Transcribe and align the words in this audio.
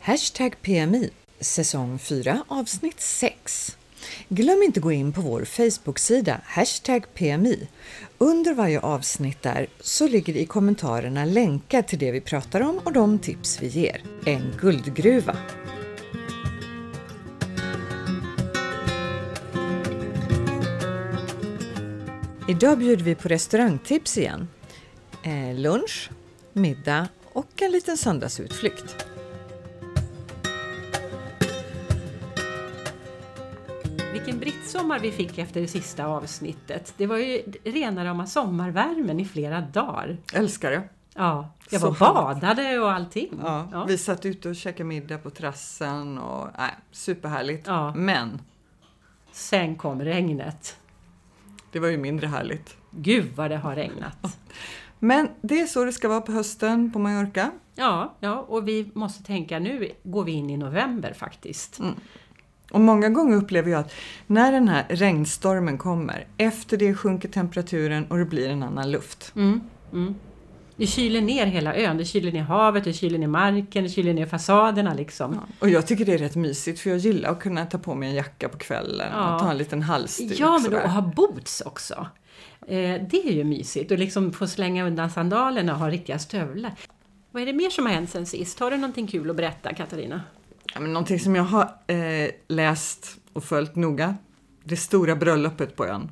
Hashtag 0.00 0.62
PMI, 0.62 1.10
säsong 1.40 1.98
4, 1.98 2.44
avsnitt 2.48 3.00
6. 3.00 3.76
Glöm 4.28 4.62
inte 4.62 4.80
gå 4.80 4.92
in 4.92 5.12
på 5.12 5.20
vår 5.20 5.44
Facebook-sida, 5.44 6.40
hashtag 6.44 7.06
PMI. 7.14 7.68
Under 8.18 8.54
varje 8.54 8.80
avsnitt 8.80 9.42
där 9.42 9.66
så 9.80 10.08
ligger 10.08 10.36
i 10.36 10.46
kommentarerna 10.46 11.24
länkar 11.24 11.82
till 11.82 11.98
det 11.98 12.12
vi 12.12 12.20
pratar 12.20 12.60
om 12.60 12.78
och 12.78 12.92
de 12.92 13.18
tips 13.18 13.62
vi 13.62 13.66
ger. 13.66 14.02
En 14.26 14.54
guldgruva! 14.60 15.36
Idag 22.48 22.78
bjuder 22.78 23.04
vi 23.04 23.14
på 23.14 23.28
restaurangtips 23.28 24.18
igen. 24.18 24.48
Eh, 25.24 25.54
lunch, 25.54 26.10
middag 26.52 27.08
och 27.32 27.62
en 27.62 27.72
liten 27.72 27.96
söndagsutflykt. 27.96 29.07
Vilken 34.28 34.40
brittsommar 34.40 34.98
vi 34.98 35.12
fick 35.12 35.38
efter 35.38 35.60
det 35.60 35.68
sista 35.68 36.06
avsnittet. 36.06 36.94
Det 36.96 37.06
var 37.06 37.16
ju 37.16 37.42
rena 37.64 38.04
rama 38.04 38.26
sommarvärmen 38.26 39.20
i 39.20 39.24
flera 39.24 39.60
dagar. 39.60 40.16
Älskar 40.32 40.70
det! 40.70 40.88
Ja, 41.14 41.50
jag 41.70 41.80
var 41.80 41.98
badade 41.98 42.78
och 42.78 42.92
allting. 42.92 43.28
Ja, 43.42 43.68
Ja. 43.72 43.84
Vi 43.84 43.98
satt 43.98 44.26
ute 44.26 44.48
och 44.48 44.56
käkade 44.56 44.84
middag 44.84 45.18
på 45.18 45.30
terrassen 45.30 46.18
och 46.18 46.48
nej, 46.58 46.70
superhärligt. 46.92 47.66
Ja. 47.66 47.94
Men 47.94 48.42
Sen 49.32 49.76
kom 49.76 50.02
regnet. 50.02 50.76
det 51.72 51.78
var 51.80 51.88
ju 51.88 51.98
mindre 51.98 52.26
härligt. 52.26 52.76
Gud 52.90 53.26
vad 53.36 53.50
det 53.50 53.56
har 53.56 53.74
regnat. 53.74 54.38
Men 54.98 55.28
det 55.40 55.60
är 55.60 55.66
så 55.66 55.84
det 55.84 55.92
ska 55.92 56.08
vara 56.08 56.20
på 56.20 56.32
hösten 56.32 56.92
på 56.92 56.98
Mallorca. 56.98 57.50
Ja, 57.74 58.14
ja, 58.20 58.38
och 58.48 58.68
vi 58.68 58.90
måste 58.94 59.24
tänka 59.24 59.58
nu 59.58 59.92
går 60.02 60.24
vi 60.24 60.32
in 60.32 60.50
i 60.50 60.56
november 60.56 61.12
faktiskt. 61.12 61.80
Och 62.70 62.80
många 62.80 63.08
gånger 63.08 63.36
upplever 63.36 63.70
jag 63.70 63.80
att 63.80 63.92
när 64.26 64.52
den 64.52 64.68
här 64.68 64.86
regnstormen 64.88 65.78
kommer, 65.78 66.26
efter 66.36 66.76
det 66.76 66.94
sjunker 66.94 67.28
temperaturen 67.28 68.04
och 68.06 68.18
det 68.18 68.24
blir 68.24 68.48
en 68.48 68.62
annan 68.62 68.90
luft. 68.90 69.32
Mm, 69.36 69.60
mm. 69.92 70.14
Det 70.76 70.86
kyler 70.86 71.20
ner 71.20 71.46
hela 71.46 71.74
ön, 71.76 71.96
det 71.96 72.04
kyler 72.04 72.32
ner 72.32 72.42
havet, 72.42 72.84
det 72.84 72.92
kyler 72.92 73.18
ner 73.18 73.26
marken, 73.26 73.84
det 73.84 73.90
kyler 73.90 74.14
ner 74.14 74.26
fasaderna 74.26 74.94
liksom. 74.94 75.40
Och 75.58 75.68
jag 75.68 75.86
tycker 75.86 76.04
det 76.04 76.14
är 76.14 76.18
rätt 76.18 76.36
mysigt 76.36 76.80
för 76.80 76.90
jag 76.90 76.98
gillar 76.98 77.30
att 77.30 77.40
kunna 77.40 77.66
ta 77.66 77.78
på 77.78 77.94
mig 77.94 78.08
en 78.08 78.14
jacka 78.14 78.48
på 78.48 78.58
kvällen 78.58 79.08
Ja. 79.12 79.34
och 79.34 79.40
ta 79.40 79.50
en 79.50 79.58
liten 79.58 79.82
halsduk. 79.82 80.40
Ja, 80.40 80.50
men 80.52 80.62
sådär. 80.62 80.80
att 80.80 80.90
ha 80.92 81.02
boots 81.02 81.60
också. 81.60 82.06
Eh, 82.66 83.00
det 83.10 83.28
är 83.28 83.32
ju 83.32 83.44
mysigt 83.44 83.90
och 83.90 83.98
liksom 83.98 84.32
få 84.32 84.46
slänga 84.46 84.86
undan 84.86 85.10
sandalerna 85.10 85.72
och 85.72 85.78
ha 85.78 85.90
riktiga 85.90 86.18
stövlar. 86.18 86.72
Vad 87.30 87.42
är 87.42 87.46
det 87.46 87.52
mer 87.52 87.70
som 87.70 87.86
har 87.86 87.92
hänt 87.92 88.10
sen 88.10 88.26
sist? 88.26 88.60
Har 88.60 88.70
du 88.70 88.76
någonting 88.76 89.06
kul 89.06 89.30
att 89.30 89.36
berätta, 89.36 89.74
Katarina? 89.74 90.20
Ja, 90.74 90.80
men 90.80 90.92
någonting 90.92 91.20
som 91.20 91.36
jag 91.36 91.42
har 91.42 91.70
eh, 91.86 92.30
läst 92.48 93.18
och 93.32 93.44
följt 93.44 93.76
noga. 93.76 94.16
Det 94.64 94.76
stora 94.76 95.16
bröllopet 95.16 95.76
på 95.76 95.86
ön. 95.86 96.10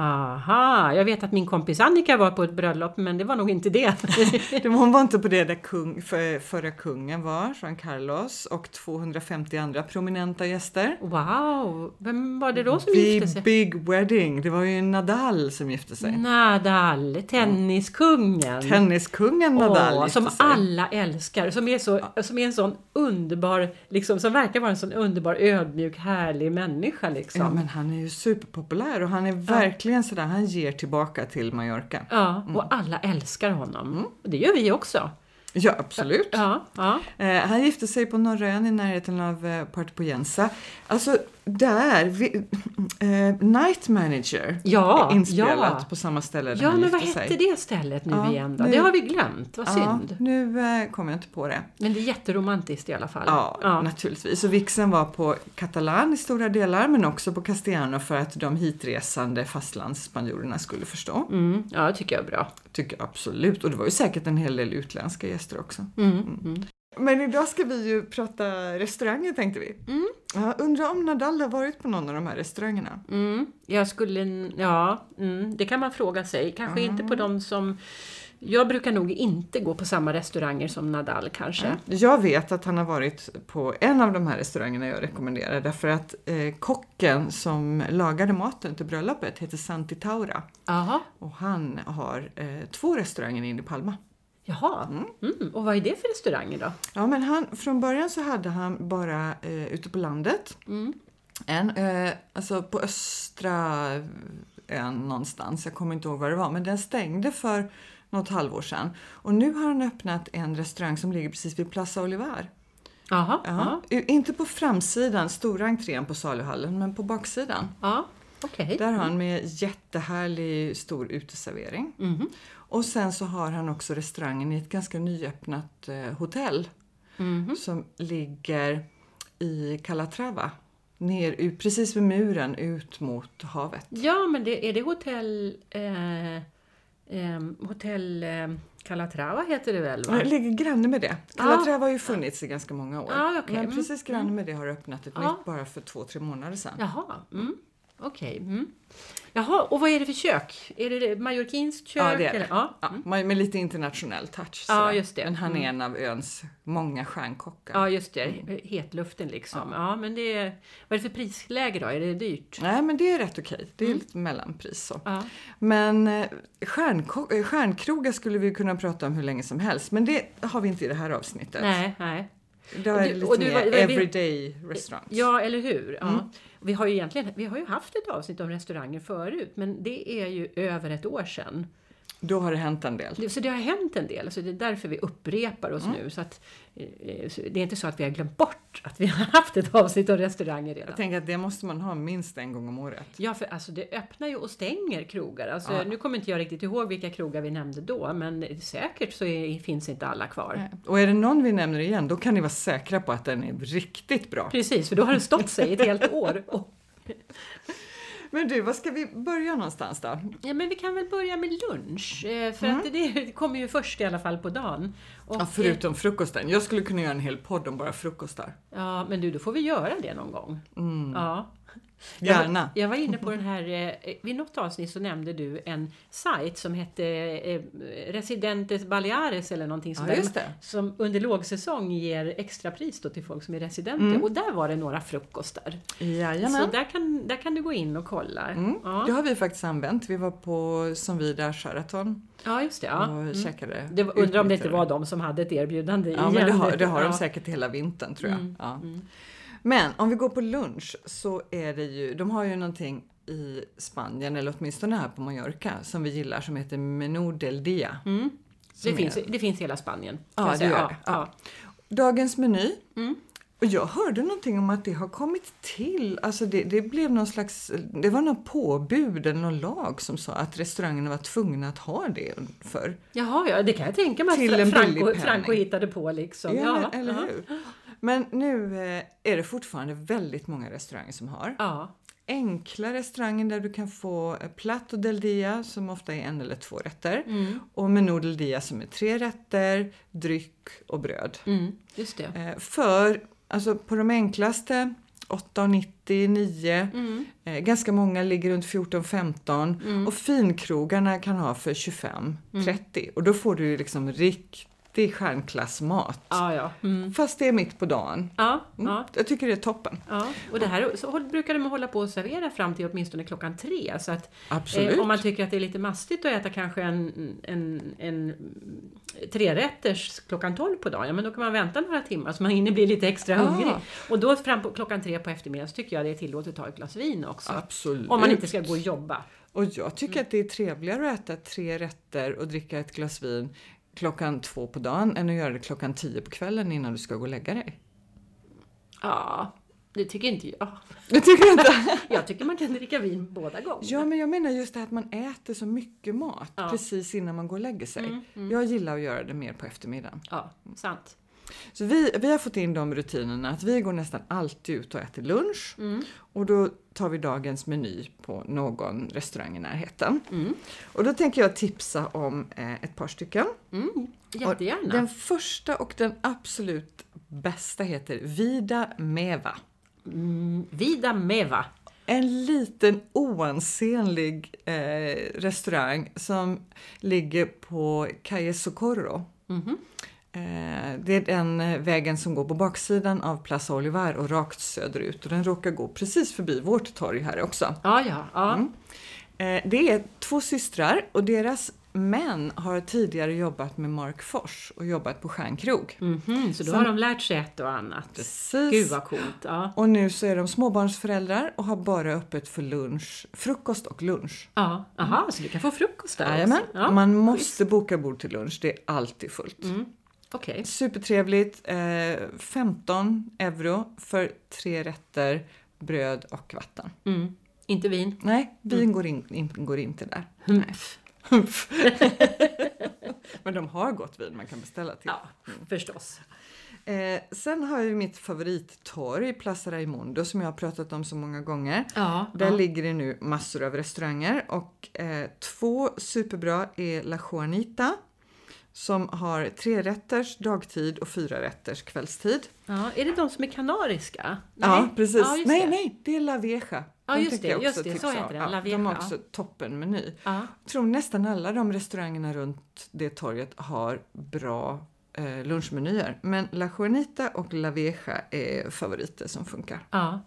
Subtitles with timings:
[0.00, 3.50] Aha, jag vet att min kompis Annika var på ett bröllop, men det var nog
[3.50, 3.94] inte det.
[4.64, 9.56] Hon var inte på det där kung, för, förra kungen var, Juan Carlos, och 250
[9.56, 10.96] andra prominenta gäster.
[11.00, 13.42] wow, vem var det då som The gifte sig?
[13.42, 16.16] big wedding, det var ju Nadal som gifte sig.
[16.18, 18.62] Nadal, tenniskungen.
[18.62, 20.32] Tenniskungen Nadal Åh, som sig.
[20.38, 24.76] alla älskar, som är, så, som är en sån underbar, liksom, som verkar vara en
[24.76, 27.08] sån underbar, ödmjuk, härlig människa.
[27.08, 27.40] Liksom.
[27.40, 31.54] Ja, men han är ju superpopulär och han är verkligen sådär, han ger tillbaka till
[31.54, 32.06] Mallorca.
[32.10, 34.06] Ja, och alla älskar honom.
[34.22, 35.10] Och det gör vi också.
[35.52, 36.28] Ja, absolut.
[36.32, 37.00] Ja, ja.
[37.18, 40.50] Eh, han gifte sig på Norra ön i närheten av eh, Puerto Poyensa.
[40.86, 41.18] Alltså,
[41.58, 42.36] där, vi,
[42.98, 45.86] eh, Night Manager Ja, är inspelat ja.
[45.88, 47.36] på samma ställe där ja men vad hette sig.
[47.38, 48.64] det stället nu Ja, igen då?
[48.64, 50.16] nu- Det har vi glömt, vad synd.
[50.20, 51.62] nu eh, kommer jag inte på det.
[51.78, 53.22] Men det är jätteromantiskt i alla fall.
[53.26, 54.44] Ja, naturligtvis.
[54.44, 58.56] Och vixen var på katalan i stora delar men också på castellano för att de
[58.56, 61.26] hitresande fastlandsspanjorerna skulle förstå.
[61.30, 62.52] Mm, ja, det tycker jag är bra.
[62.72, 63.64] Tycker jag absolut.
[63.64, 65.86] Och det var ju säkert en hel del utländska gäster också.
[65.96, 66.12] Mm,
[66.44, 66.62] mm.
[66.96, 69.76] Men idag ska vi ju prata restauranger tänkte vi.
[69.88, 70.08] Mm.
[70.34, 73.00] Ja, undrar om Nadal har varit på någon av de här restaurangerna?
[73.10, 76.52] Mm, jag skulle, ja, mm, det kan man fråga sig.
[76.56, 77.78] Kanske inte på de som...
[78.42, 81.76] Jag brukar nog inte gå på samma restauranger som Nadal kanske.
[81.84, 85.88] Jag vet att han har varit på en av de här restaurangerna jag rekommenderar därför
[85.88, 92.30] att eh, kocken som lagade maten till bröllopet heter Santi Taura Jaha, och han har
[92.36, 93.96] eh, två restauranger inne i Palma.
[94.60, 94.86] Jaha.
[95.22, 95.50] Mm.
[95.54, 96.72] Och vad är det för restauranger då?
[96.94, 100.58] Ja, men han, från början så hade han bara eh, ute på landet.
[100.66, 100.92] Mm.
[101.46, 103.86] En, eh, alltså på östra
[104.68, 107.70] ön någonstans, jag kommer inte ihåg vad det var, men den stängde för
[108.10, 108.90] något halvår sedan.
[109.08, 112.50] Och nu har han öppnat en restaurang som ligger precis vid Plaza Olivar.
[113.10, 113.80] Jaha, Ja.
[113.90, 117.68] u- Inte på framsidan, stora entrén på saluhallen, men på baksidan.
[117.80, 118.06] ja.
[118.42, 118.76] Okej.
[118.78, 121.92] Där har han med jättehärlig stor uteservering.
[121.96, 122.28] Mhm.
[122.52, 126.68] Och sen så har han också restaurangen i ett ganska nyöppnat eh, hotell
[127.16, 127.56] Mhm.
[127.56, 128.84] som ligger
[129.38, 130.50] i Calatrava.
[130.98, 133.86] Ner, ut, precis vid muren ut mot havet.
[133.88, 135.56] Ja, men det, är det hotell...
[135.70, 136.42] Eh, eh,
[137.68, 138.48] hotell eh,
[138.82, 140.04] Calatrava heter det väl?
[140.04, 140.14] Va?
[140.16, 141.16] Det ligger granne med det.
[141.36, 143.12] Calatrava har ju funnits i ganska många år.
[143.12, 143.56] Ja, okej.
[143.56, 145.32] Men Mm, precis granne med det har öppnat ett Ja.
[145.36, 146.72] nytt bara för två, tre månader sedan.
[146.78, 147.54] Jaha, mm.
[148.02, 148.36] Okej.
[148.38, 148.66] Mm.
[149.32, 150.72] Jaha, och vad är det för kök?
[150.76, 152.02] Är det mallorquinskt kök?
[152.02, 152.38] Ja, det är det.
[152.38, 152.46] eller?
[152.50, 152.78] Ja.
[152.80, 152.90] Ja,
[153.24, 154.64] med lite internationell touch.
[154.68, 154.92] Ja, sådär.
[154.92, 155.24] just det.
[155.24, 155.68] Men han är Mm.
[155.68, 157.74] en av öns många stjärnkockar.
[157.74, 158.60] ja, just det.
[158.64, 159.72] Hetluften liksom.
[159.72, 159.96] Ja.
[159.96, 160.44] men det är,
[160.88, 161.86] vad är det för prisläge då?
[161.86, 162.58] Är det dyrt?
[162.62, 163.72] Nej, men det är rätt okej.
[163.76, 163.98] Det är Mm.
[163.98, 165.00] lite mellanpris så.
[165.04, 165.22] Ja.
[165.58, 166.20] Men eh,
[166.60, 169.90] eh, stjärnkrogar skulle vi kunna prata om hur länge som helst.
[169.92, 171.62] Men det har vi inte i det här avsnittet.
[171.62, 172.28] Nej, nej.
[172.84, 175.08] Då är det lite du mer everyday restaurants.
[175.10, 175.98] Ja, eller hur?
[176.00, 176.08] Ja.
[176.08, 176.20] Mm.
[176.60, 180.22] Vi har ju egentligen vi har ju haft ett avsnitt om restauranger förut, men det
[180.22, 181.66] är ju över ett år sedan.
[182.22, 183.30] Då har det hänt en del.
[183.30, 186.10] Så det har hänt en del, så det är därför vi upprepar oss nu.
[186.10, 186.40] Så att,
[186.76, 189.56] eh, så det är inte så att vi har glömt bort att vi har haft
[189.56, 190.88] ett avsnitt om restauranger redan.
[190.88, 193.06] Jag tänker att det måste man ha minst en gång om året.
[193.16, 195.48] Ja, för alltså det öppnar ju och stänger krogar.
[195.48, 195.84] Alltså, Ja.
[195.84, 199.58] Nu kommer inte jag riktigt ihåg vilka krogar vi nämnde då, men säkert så är,
[199.58, 200.68] finns inte alla kvar.
[200.86, 203.44] Och är det någon vi nämner igen, då kan ni vara säkra på att den
[203.44, 204.50] är riktigt bra.
[204.50, 206.44] Precis, för då har det stått sig ett helt år.
[208.30, 210.18] Men du, vad ska vi börja någonstans då?
[210.42, 214.00] ja, men vi kan väl börja med lunch, eh, för att det kommer ju först
[214.00, 214.94] i alla fall på dagen.
[215.26, 216.48] Och, Ja, förutom frukosten.
[216.48, 218.52] Jag skulle kunna göra en hel podd om bara frukostar.
[218.74, 220.60] Ja, men du, då får vi göra det någon gång.
[221.14, 221.50] Ja.
[222.18, 222.70] Gärna.
[222.74, 223.68] Jag, jag var inne på den här,
[224.02, 227.60] eh, vid något avsnitt så nämnde du en sajt som hette eh,
[228.12, 230.16] Residentes Baleares eller någonting Ja, sådär.
[230.16, 230.52] just det.
[230.60, 234.22] Som under lågsäsong ger extra pris då till folk som är residenter.
[234.22, 235.78] Och där var det några frukostar.
[235.98, 236.70] Så Jajamän.
[236.72, 238.48] där kan, där kan du gå in och kolla.
[238.48, 238.74] Mm.
[238.84, 239.02] Ja.
[239.06, 240.10] Det har vi faktiskt använt.
[240.10, 242.86] Vi var på som vi där Sheraton ja, just det.
[242.86, 243.06] Ja.
[243.28, 243.88] och käkade.
[243.92, 246.46] Det var, undrar om det inte var de som hade ett erbjudande Ja, men igen.
[246.46, 247.06] det har, det har Ja.
[247.08, 248.40] de säkert hela vintern tror jag.
[248.40, 248.80] Mm, Ja.
[249.62, 253.60] Men om vi går på lunch så är det ju, de har ju någonting i
[253.76, 257.96] Spanien, eller åtminstone här på Mallorca, som vi gillar som heter Menú del Dia.
[258.06, 258.30] Mm.
[258.82, 260.18] Det, finns, är- det finns i hela Spanien.
[260.36, 260.96] Ja, det gör det.
[261.06, 261.28] Ja,
[261.88, 262.72] Dagens meny.
[262.96, 263.14] Mm.
[263.58, 267.26] Och jag hörde någonting om att det har kommit till, alltså det, det blev någon
[267.26, 271.78] slags, det var någon påbud eller någon lag som sa att restaurangerna var tvungna att
[271.78, 272.96] ha det för.
[273.12, 275.14] Jaha, ja, det kan jag tänka mig att Franco.
[275.14, 276.56] Franco hittade på liksom.
[276.56, 277.20] Ja, Ja, eller ja.
[277.20, 277.58] hur?
[278.00, 281.56] Men nu eh, är det fortfarande väldigt många restauranger som har.
[281.58, 281.96] Ja,
[282.28, 286.56] Enkla restauranger där du kan få eh, plato del dia som ofta är en eller
[286.56, 287.58] två rätter Mm.
[287.74, 291.38] och menú del dia som är tre rätter, dryck och bröd.
[291.46, 292.24] mm, just det.
[292.24, 294.94] Eh, för alltså på de enklaste
[295.28, 297.24] 8,90, 9, Mm.
[297.44, 303.54] eh, ganska många ligger runt 14-15 och finkrogarna kan ha för 25-30 och då får
[303.54, 303.76] du ju
[304.94, 306.20] liksom riktig stjärnklassmat.
[306.28, 306.70] Ja, ja.
[306.82, 307.12] Mm.
[307.12, 308.30] Fast det är mitt på dagen.
[308.36, 308.92] Ja, Mm.
[308.92, 309.96] ja, Jag tycker det är toppen.
[310.08, 310.26] ja.
[310.52, 313.56] Och det här så håll- brukar de hålla på att servera fram till åtminstone klockan
[313.56, 313.98] tre.
[314.00, 314.30] Så att
[314.76, 318.34] eh, om man tycker att det är lite mastigt att äta kanske en, en, en
[319.32, 322.52] trerätters klockan 12 på dagen, ja men då kan man vänta några timmar så man
[322.52, 323.44] hinner bli lite extra Ah.
[323.44, 323.72] hungrig.
[324.10, 326.56] Och då fram på klockan tre på eftermiddagen så tycker jag det är tillåtet att
[326.56, 327.52] ta ett glas vin också.
[327.52, 328.10] Absolut.
[328.10, 329.24] Om man inte ska gå och jobba.
[329.52, 333.22] Och jag tycker att det är trevligare att äta tre rätter och dricka ett glas
[333.22, 333.48] vin
[333.94, 337.14] klockan två på dagen än att göra det klockan tio på kvällen innan du ska
[337.14, 337.80] gå och lägga dig.
[339.02, 339.52] Ja,
[339.92, 340.68] det tycker inte jag.
[341.08, 341.98] Det tycker inte?
[342.14, 343.80] Jag tycker man kan dricka vin båda gångerna.
[343.82, 346.68] Ja, men jag menar just det här att man äter så mycket mat Ja.
[346.70, 348.04] precis innan man går och lägger sig.
[348.34, 350.20] Mm, Jag gillar att göra det mer på eftermiddagen.
[350.30, 351.16] Ja, sant.
[351.72, 355.00] Så vi, vi har fått in de rutinerna att vi går nästan alltid ut och
[355.00, 356.02] äter lunch Mm.
[356.32, 360.20] och då tar vi dagens meny på någon restaurang i närheten.
[360.30, 360.54] Mm.
[360.92, 363.46] Och då tänker jag tipsa om eh, ett par stycken.
[363.72, 363.90] Mm,
[364.34, 364.88] Och jättegärna.
[364.92, 369.58] Den första och den absolut bästa heter Vida Meva.
[370.06, 371.64] Mm, Vida Meva.
[372.06, 374.74] En liten oansenlig eh,
[375.34, 376.60] restaurang som
[377.00, 379.24] ligger på Calle Socorro.
[379.46, 379.68] Mhm.
[379.68, 379.74] Eh,
[381.04, 385.24] det är den eh, vägen som går på baksidan av Plaza Olivar och rakt söderut
[385.24, 387.74] och den råkar gå precis förbi vårt torg här också.
[387.82, 388.26] Ja, ja.
[388.34, 388.54] ja.
[388.54, 388.72] Mm.
[389.38, 394.86] Eh, det är två systrar och deras män har tidigare jobbat med Mark Fors och
[394.86, 395.96] jobbat på Stjärnkrog.
[396.00, 398.04] Mhm, så då Sen- har de lärt sig ett och annat.
[398.14, 398.70] Precis.
[398.70, 399.22] Gud vad coolt.
[399.42, 399.72] Ja.
[399.76, 404.48] Och nu så är de småbarnsföräldrar och har bara öppet för lunch, frukost och lunch.
[404.54, 406.58] Ja, aha, så du kan få frukost där Jajamän.
[406.62, 406.78] också?
[406.78, 409.64] Ja, Man måste boka bord till lunch, det är alltid fullt.
[409.64, 409.84] Mm.
[410.32, 410.64] Okej.
[410.64, 415.46] Supertrevligt, eh, 15 euro för tre rätter,
[415.78, 416.90] bröd och vatten.
[417.04, 417.36] Mm.
[417.66, 418.20] Inte vin?
[418.22, 420.26] Nej, vin går, in, in, går inte där.
[420.44, 420.84] Humph.
[423.42, 425.10] Men de har gott vin man kan beställa till.
[425.10, 425.22] Ja,
[425.68, 426.20] förstås.
[426.84, 431.40] Eh, sen har jag mitt favorittorg, Plaza Raimundo, som jag har pratat om så många
[431.40, 431.84] gånger.
[431.94, 432.56] Ja, Där ja.
[432.56, 437.96] ligger det nu massor av restauranger och eh, två superbra är La Juanita
[438.72, 442.46] som har tre rätters dagtid och fyra rätters kvällstid.
[442.66, 442.90] ja.
[442.94, 444.36] Är det de som är kanariska?
[444.54, 444.88] Ja, Nej.
[444.96, 445.20] precis.
[445.24, 445.70] Ja, just nej, det.
[445.70, 446.84] nej, det är La Vieja.
[447.06, 449.18] Ja, De just det, jag just också det, så heter La Ja, de har också
[449.30, 450.12] toppenmeny.
[450.22, 450.46] Ja.
[450.64, 456.18] Jag tror nästan alla de restaurangerna runt det torget har bra eh, lunchmenyer.
[456.22, 459.86] Men La Juanita och La Vieja är favoriter som funkar.
[459.90, 460.20] Ja.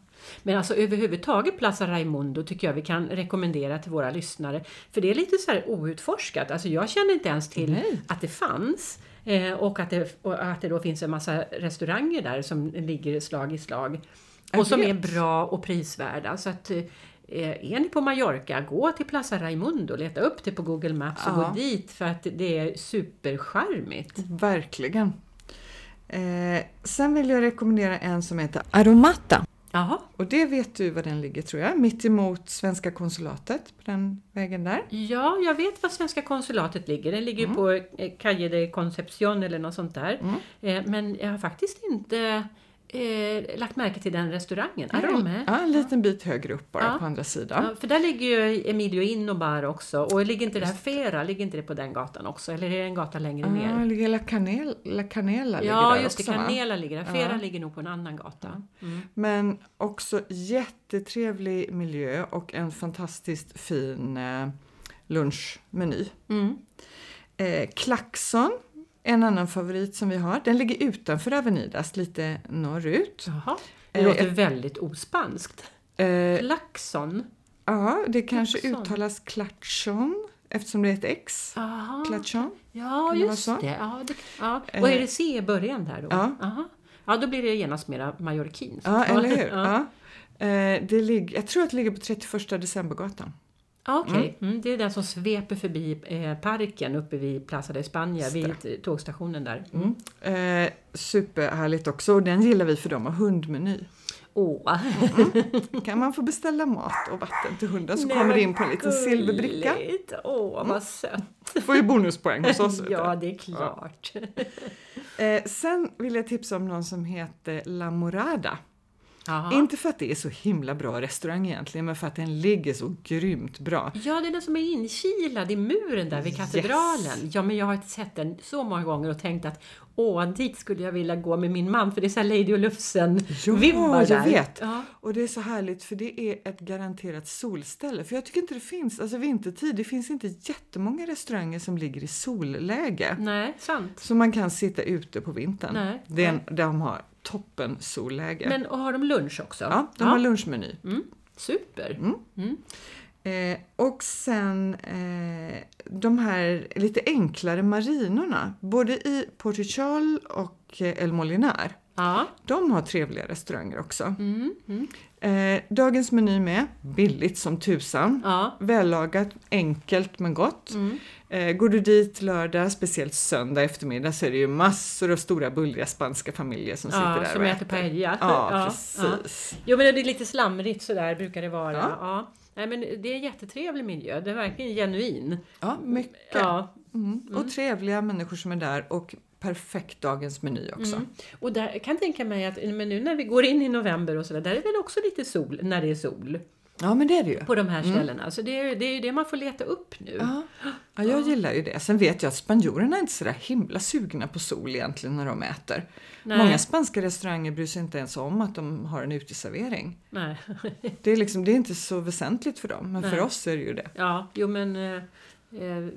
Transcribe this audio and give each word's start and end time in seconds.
Men 0.43 0.57
alltså 0.57 0.75
överhuvudtaget 0.75 1.57
Plaza 1.57 1.87
Raimundo 1.87 2.43
tycker 2.43 2.67
jag 2.67 2.73
vi 2.73 2.81
kan 2.81 3.07
rekommendera 3.09 3.79
till 3.79 3.91
våra 3.91 4.11
lyssnare. 4.11 4.63
För 4.91 5.01
det 5.01 5.11
är 5.11 5.15
lite 5.15 5.37
så 5.37 5.51
här 5.51 5.63
outforskat. 5.69 6.51
Alltså 6.51 6.67
jag 6.67 6.89
kände 6.89 7.13
inte 7.13 7.29
ens 7.29 7.49
till 7.49 7.71
Nej. 7.71 8.01
att 8.07 8.21
det 8.21 8.27
fanns. 8.27 8.99
Eh, 9.25 9.53
och, 9.53 9.79
att 9.79 9.89
det, 9.89 10.17
och 10.21 10.43
att 10.43 10.61
det 10.61 10.67
då 10.69 10.79
finns 10.79 11.03
en 11.03 11.11
massa 11.11 11.41
restauranger 11.41 12.21
där 12.21 12.41
som 12.41 12.67
ligger 12.71 13.19
slag 13.19 13.53
i 13.53 13.57
slag. 13.57 13.99
Jag 14.51 14.59
Och 14.59 14.67
som 14.67 14.81
är 14.81 14.93
bra 14.93 15.45
och 15.45 15.63
prisvärda. 15.63 16.37
Så 16.37 16.49
att, 16.49 16.71
eh, 16.71 16.83
är 17.73 17.79
ni 17.79 17.89
på 17.89 18.01
Mallorca, 18.01 18.61
gå 18.61 18.91
till 18.91 19.05
Plaza 19.05 19.37
Raimundo, 19.37 19.95
leta 19.95 20.21
upp 20.21 20.43
det 20.43 20.51
på 20.51 20.61
Google 20.61 20.93
Maps 20.93 21.27
och 21.27 21.31
Ja. 21.31 21.47
gå 21.49 21.55
dit 21.55 21.91
för 21.91 22.05
att 22.05 22.23
det 22.23 22.57
är 22.57 22.77
supercharmigt. 22.77 24.19
Verkligen. 24.29 25.13
Eh, 26.07 26.63
sen 26.83 27.13
vill 27.13 27.29
jag 27.29 27.41
rekommendera 27.41 27.97
en 27.97 28.23
som 28.23 28.39
heter 28.39 28.61
Aromata. 28.71 29.45
Jaha, 29.75 29.99
Och 30.17 30.25
det 30.27 30.45
vet 30.45 30.75
du 30.75 30.89
var 30.89 31.03
den 31.03 31.21
ligger 31.21 31.41
tror 31.41 31.61
jag, 31.63 31.79
mitt 31.79 32.05
emot 32.05 32.49
svenska 32.49 32.91
konsulatet 32.91 33.73
på 33.77 33.91
den 33.91 34.21
vägen 34.31 34.63
där. 34.63 34.81
ja, 34.89 35.37
jag 35.45 35.55
vet 35.55 35.83
var 35.83 35.89
svenska 35.89 36.21
konsulatet 36.21 36.87
ligger. 36.87 37.11
Den 37.11 37.25
ligger 37.25 37.47
ju 37.47 37.53
på 37.53 37.71
eh, 37.71 38.11
Calle 38.19 38.49
de 38.49 38.67
Concepción 38.71 39.43
eller 39.43 39.59
något 39.59 39.73
sånt 39.73 39.95
där. 39.95 40.19
Eh, 40.61 40.83
men 40.85 41.15
jag 41.21 41.31
har 41.31 41.37
faktiskt 41.37 41.83
inte 41.91 42.43
eh, 42.93 43.59
lagt 43.59 43.75
märke 43.75 43.99
till 43.99 44.11
den 44.11 44.31
restaurangen. 44.31 44.89
Arome. 44.93 45.43
Ja, 45.47 45.59
en 45.59 45.71
liten 45.71 46.01
bit 46.01 46.23
högre 46.23 46.53
upp 46.53 46.71
bara 46.71 46.83
Ja. 46.83 46.95
på 46.99 47.05
andra 47.05 47.23
sidan. 47.23 47.63
Ja, 47.69 47.75
för 47.75 47.87
där 47.87 47.99
ligger 47.99 48.25
ju 48.25 48.69
Emilio 48.69 49.01
Inno 49.01 49.33
Bar 49.33 49.63
också. 49.63 49.99
Och 50.01 50.25
ligger 50.25 50.45
inte 50.45 50.59
det 50.59 50.65
här 50.65 50.73
Fera, 50.73 51.23
ligger 51.23 51.45
inte 51.45 51.57
det 51.57 51.63
på 51.63 51.73
den 51.73 51.93
gatan 51.93 52.25
också? 52.25 52.51
Eller 52.51 52.67
är 52.67 52.77
det 52.77 52.83
en 52.83 52.93
gata 52.93 53.19
längre 53.19 53.47
Ja, 53.47 53.77
ner? 53.77 53.85
ligger 53.85 54.07
La, 54.09 54.19
Canel, 54.19 54.75
La 54.83 55.03
Canela 55.03 55.59
ligger 55.59 55.73
Ja, 55.73 55.93
där 55.95 56.01
just 56.03 56.17
det. 56.17 56.21
också, 56.23 56.31
va? 56.31 56.37
Canela 56.47 56.75
ligger 56.75 56.97
där. 56.97 57.05
Fera 57.13 57.31
Ja. 57.31 57.37
ligger 57.41 57.59
nog 57.59 57.73
på 57.73 57.79
en 57.79 57.87
annan 57.87 58.15
gata. 58.15 58.61
Mm. 58.81 59.01
Men 59.13 59.57
också 59.77 60.21
jättetrevlig 60.29 61.73
miljö 61.73 62.23
och 62.29 62.53
en 62.53 62.71
fantastiskt 62.71 63.59
fin 63.59 64.17
eh, 64.17 64.47
lunchmeny. 65.07 66.05
Mm. 66.29 66.57
Eh, 67.37 67.69
Klaxon, 67.75 68.51
en 69.03 69.23
annan 69.23 69.47
favorit 69.47 69.95
som 69.95 70.09
vi 70.09 70.15
har. 70.17 70.41
Den 70.45 70.57
ligger 70.57 70.83
utanför 70.87 71.31
Avenidas, 71.33 71.95
lite 71.95 72.41
norrut. 72.49 73.25
Jaha. 73.27 73.57
Det 73.91 73.99
Eh, 73.99 74.05
låter 74.07 74.27
väldigt 74.29 74.77
ospanskt. 74.77 75.63
Eh, 75.97 76.37
Klaxon. 76.39 77.23
ja, 77.65 78.05
det 78.07 78.21
kanske 78.21 78.59
Klaxon. 78.59 78.81
uttalas 78.81 79.19
Klatschon 79.19 80.27
eftersom 80.49 80.81
det 80.81 80.89
är 80.89 80.93
ett 80.93 81.03
X. 81.03 81.53
Jaha. 81.55 82.05
Klatschon. 82.07 82.51
Ja, 82.71 83.11
det 83.13 83.19
just 83.19 83.43
så? 83.43 83.57
det. 83.61 83.67
Ja, 83.79 84.01
det 84.07 84.13
ja. 84.39 84.61
Och 84.81 84.89
är 84.89 84.99
det 84.99 85.07
C 85.07 85.37
i 85.37 85.41
början 85.41 85.85
där 85.85 86.01
då? 86.01 86.07
ja. 86.11 86.35
Aha. 86.41 86.69
Ja, 87.05 87.17
då 87.17 87.27
blir 87.27 87.41
det 87.43 87.55
genast 87.55 87.87
mera 87.87 88.15
mallorquinskt. 88.19 88.87
Ja, 88.87 89.05
eller 89.05 89.29
hur? 89.29 89.47
Ja. 89.47 89.85
Ja. 90.37 90.45
Eh, 90.45 90.83
det 90.89 91.01
ligger, 91.01 91.35
jag 91.35 91.47
tror 91.47 91.63
att 91.63 91.69
det 91.69 91.75
ligger 91.75 91.91
på 91.91 91.97
31 91.97 92.49
decembergatan. 92.61 93.33
Ja, 93.85 94.05
Okej, 94.07 94.37
mm. 94.41 94.61
det 94.61 94.69
är 94.69 94.77
den 94.77 94.91
som 94.91 95.03
sveper 95.03 95.55
förbi 95.55 96.01
eh, 96.03 96.37
parken 96.37 96.95
uppe 96.95 97.17
vid 97.17 97.47
Plaza 97.47 97.73
de 97.73 97.79
España, 97.79 98.33
vid 98.33 98.83
tågstationen 98.83 99.43
där. 99.43 99.65
Mm. 99.73 99.95
Eh, 100.21 100.71
superhärligt 100.93 101.87
också 101.87 102.13
och 102.13 102.23
den 102.23 102.41
gillar 102.41 102.65
vi 102.65 102.75
för 102.75 102.89
de 102.89 103.05
har 103.05 103.13
hundmeny. 103.13 103.79
Åh, 104.33 104.79
kan 105.85 105.99
man 105.99 106.13
få 106.13 106.21
beställa 106.21 106.65
mat 106.65 107.07
och 107.11 107.19
vatten 107.19 107.57
till 107.59 107.67
hunden 107.67 107.97
så 107.97 108.07
Nej, 108.07 108.17
kommer 108.17 108.33
det 108.33 108.41
in 108.41 108.53
på 108.53 108.63
en 108.63 108.69
liten 108.69 108.91
silverbricka. 108.91 109.75
Åh, 110.23 110.67
vad 110.67 110.83
sött. 110.83 111.23
Får 111.65 111.75
ju 111.75 111.81
bonuspoäng 111.81 112.43
hos 112.43 112.59
oss. 112.59 112.81
ja, 112.89 113.15
det 113.15 113.31
är 113.31 113.37
klart. 113.37 114.13
Eh, 115.17 115.43
sen 115.45 115.91
vill 115.97 116.15
jag 116.15 116.27
tipsa 116.27 116.55
om 116.55 116.67
någon 116.67 116.83
som 116.83 117.05
heter 117.05 117.61
La 117.65 117.91
Morada. 117.91 118.57
Jaha. 119.27 119.53
Inte 119.53 119.77
för 119.77 119.89
att 119.89 119.99
det 119.99 120.11
är 120.11 120.15
så 120.15 120.29
himla 120.29 120.75
bra 120.75 121.01
restaurang 121.01 121.47
egentligen, 121.47 121.85
men 121.85 121.95
för 121.95 122.07
att 122.07 122.15
den 122.15 122.41
ligger 122.41 122.73
så 122.73 122.95
grymt 123.03 123.59
bra. 123.59 123.91
Ja, 123.93 124.21
det 124.21 124.27
är 124.27 124.31
den 124.31 124.41
som 124.41 124.55
är 124.55 124.73
inkilad 124.73 125.51
i 125.51 125.55
muren 125.55 126.09
där 126.09 126.21
vid 126.21 126.37
katedralen. 126.37 127.29
Ja, 127.31 127.41
men 127.41 127.57
jag 127.57 127.65
har 127.65 127.77
sett 127.87 128.15
den 128.15 128.37
så 128.41 128.63
många 128.63 128.83
gånger 128.83 129.09
och 129.09 129.19
tänkt 129.19 129.45
att 129.45 129.63
åh, 129.95 130.25
dit 130.29 130.57
skulle 130.57 130.83
jag 130.83 130.91
vilja 130.91 131.15
gå 131.15 131.37
med 131.37 131.51
min 131.51 131.71
man 131.71 131.91
för 131.91 132.01
det 132.01 132.07
är 132.07 132.09
så 132.09 132.19
här 132.19 132.27
Lady 132.27 132.53
och 132.53 132.59
Lufsen-vibbar 132.59 134.05
Ja, 134.09 134.17
jag 134.17 134.23
vet. 134.23 134.57
Ja. 134.61 134.83
Och 134.91 135.13
det 135.13 135.21
är 135.21 135.27
så 135.27 135.41
härligt 135.41 135.83
för 135.83 135.95
det 135.95 136.21
är 136.21 136.49
ett 136.49 136.59
garanterat 136.59 137.27
solställe. 137.27 138.03
För 138.03 138.15
jag 138.15 138.25
tycker 138.25 138.41
inte 138.41 138.53
det 138.53 138.59
finns, 138.59 138.99
alltså 138.99 139.17
vintertid, 139.17 139.75
det 139.75 139.83
finns 139.83 140.09
inte 140.09 140.27
jättemånga 140.27 141.07
restauranger 141.07 141.59
som 141.59 141.77
ligger 141.77 142.03
i 142.03 142.07
solläge. 142.07 143.17
Nej, 143.19 143.53
sant. 143.59 143.99
Så 143.99 144.15
man 144.15 144.31
kan 144.31 144.51
sitta 144.51 144.81
ute 144.81 145.21
på 145.21 145.31
vintern. 145.31 145.73
Nej, 145.73 146.03
Det 146.07 146.25
är 146.25 146.29
en, 146.29 146.55
de 146.55 146.81
har 146.81 147.01
toppen 147.23 147.77
solläge. 147.79 148.49
Men 148.49 148.65
och 148.65 148.77
har 148.77 148.93
de 148.93 149.03
lunch 149.03 149.39
också? 149.43 149.63
ja, 149.63 149.91
de 149.97 150.07
har 150.07 150.19
lunchmeny. 150.19 150.75
Mm, 150.83 151.03
super. 151.37 151.99
Mm. 152.37 152.57
Eh, 153.23 153.59
och 153.75 154.03
sen 154.03 154.75
eh, 154.75 155.63
de 155.85 156.19
här 156.19 156.67
lite 156.75 157.01
enklare 157.05 157.63
marinorna, 157.63 158.53
både 158.59 158.93
i 158.93 159.25
Portugal 159.37 160.19
och 160.29 160.81
eh, 160.81 161.03
El 161.03 161.13
Molinar. 161.13 161.77
Ja. 161.95 162.27
De 162.45 162.71
har 162.71 162.81
trevliga 162.81 163.27
restauranger 163.27 163.79
också. 163.79 164.03
Mm, 164.19 164.55
mm. 164.67 164.87
Eh, 165.21 165.63
dagens 165.69 166.11
meny 166.11 166.39
med, 166.39 166.65
billigt 166.81 167.37
som 167.37 167.59
tusan. 167.59 168.21
Ja. 168.23 168.57
Vällagat, 168.59 169.29
enkelt 169.51 170.19
men 170.19 170.33
gott. 170.33 170.71
Mm. 170.73 170.97
Eh, 171.33 171.53
går 171.53 171.69
du 171.69 171.79
dit 171.79 172.21
lördag, 172.21 172.71
speciellt 172.71 173.13
söndag 173.13 173.63
eftermiddag, 173.63 174.11
så 174.11 174.25
är 174.25 174.31
det 174.31 174.37
ju 174.37 174.47
massor 174.47 175.11
av 175.11 175.17
stora 175.17 175.49
bullriga 175.49 175.85
spanska 175.85 176.31
familjer 176.31 176.75
som 176.75 176.91
sitter 176.91 177.09
ja, 177.09 177.19
där 177.19 177.25
som 177.25 177.41
och 177.41 177.47
äter 177.47 177.65
paella. 177.65 178.17
Ja, 178.21 178.65
precis. 178.65 179.57
Jo, 179.65 179.77
men 179.77 179.95
det 179.95 180.01
är 180.01 180.05
lite 180.05 180.25
slamrigt 180.25 180.81
sådär 180.81 181.15
brukar 181.15 181.41
det 181.41 181.49
vara. 181.49 181.77
Ja. 181.77 181.97
Ja. 181.99 182.31
Nej, 182.55 182.67
men 182.67 182.79
det 182.79 183.11
är 183.11 183.15
en 183.15 183.21
jättetrevlig 183.21 183.85
miljö. 183.85 184.21
Det 184.21 184.31
är 184.31 184.35
verkligen 184.35 184.75
genuin. 184.75 185.37
Ja, 185.59 185.77
mycket. 185.83 186.17
Ja. 186.33 186.73
Mm. 186.93 187.21
Och 187.35 187.51
trevliga 187.51 188.01
människor 188.01 188.37
som 188.37 188.51
är 188.51 188.55
där 188.55 188.85
och 188.89 189.15
perfekt 189.39 190.01
dagens 190.01 190.41
meny 190.41 190.71
också. 190.71 190.95
Mm. 190.95 191.07
Och 191.39 191.53
där 191.53 191.69
jag 191.73 191.83
kan 191.83 191.97
tänka 191.97 192.25
mig 192.25 192.45
att 192.45 192.55
men 192.63 192.89
nu 192.89 193.03
när 193.03 193.15
vi 193.15 193.23
går 193.23 193.45
in 193.45 193.61
i 193.61 193.69
november 193.69 194.17
och 194.17 194.25
sådär, 194.25 194.41
där 194.41 194.51
är 194.51 194.61
väl 194.61 194.75
också 194.79 194.99
lite 195.03 195.25
sol 195.25 195.59
när 195.63 195.81
det 195.81 195.89
är 195.89 195.95
sol 195.95 196.39
Ja, 196.81 196.93
men 196.93 197.07
det 197.07 197.17
är 197.17 197.23
det 197.23 197.29
ju. 197.29 197.45
på 197.45 197.55
de 197.55 197.69
här 197.69 197.83
ställena. 197.83 198.31
Så 198.31 198.41
det 198.41 198.59
är, 198.59 198.75
det 198.75 198.85
är 198.85 198.93
ju 198.93 198.99
det 198.99 199.11
man 199.11 199.25
får 199.25 199.37
leta 199.37 199.63
upp 199.63 199.95
nu. 199.99 200.17
Ja. 200.19 200.43
ja, 200.95 201.03
jag 201.03 201.21
gillar 201.21 201.53
ju 201.53 201.61
det. 201.61 201.79
Sen 201.79 201.97
vet 201.97 202.23
jag 202.23 202.29
att 202.29 202.35
spanjorerna 202.35 202.95
är 202.95 202.99
inte 202.99 203.13
så 203.13 203.23
där 203.23 203.35
himla 203.39 203.79
sugna 203.79 204.27
på 204.27 204.39
sol 204.39 204.75
egentligen 204.75 205.15
när 205.17 205.25
de 205.25 205.43
äter. 205.43 205.85
Nej. 206.23 206.37
Många 206.37 206.57
spanska 206.57 207.01
restauranger 207.01 207.51
bryr 207.51 207.65
sig 207.65 207.81
inte 207.81 207.97
ens 207.97 208.17
om 208.17 208.41
att 208.41 208.55
de 208.55 208.85
har 208.85 209.03
en 209.03 209.11
uteservering. 209.11 209.97
Nej. 210.09 210.37
Det 211.01 211.11
är, 211.11 211.15
liksom, 211.17 211.45
det 211.45 211.51
är 211.51 211.55
inte 211.55 211.75
så 211.75 211.99
väsentligt 211.99 212.59
för 212.59 212.67
dem, 212.67 212.91
men 212.91 213.01
för 213.01 213.11
Nej. 213.11 213.21
oss 213.21 213.47
är 213.47 213.57
det 213.57 213.63
ju 213.63 213.73
det. 213.73 213.89
Ja, 213.95 214.31
jo 214.33 214.47
men 214.47 214.75
eh, 214.75 215.01
det, 215.59 215.65
är, 215.65 215.91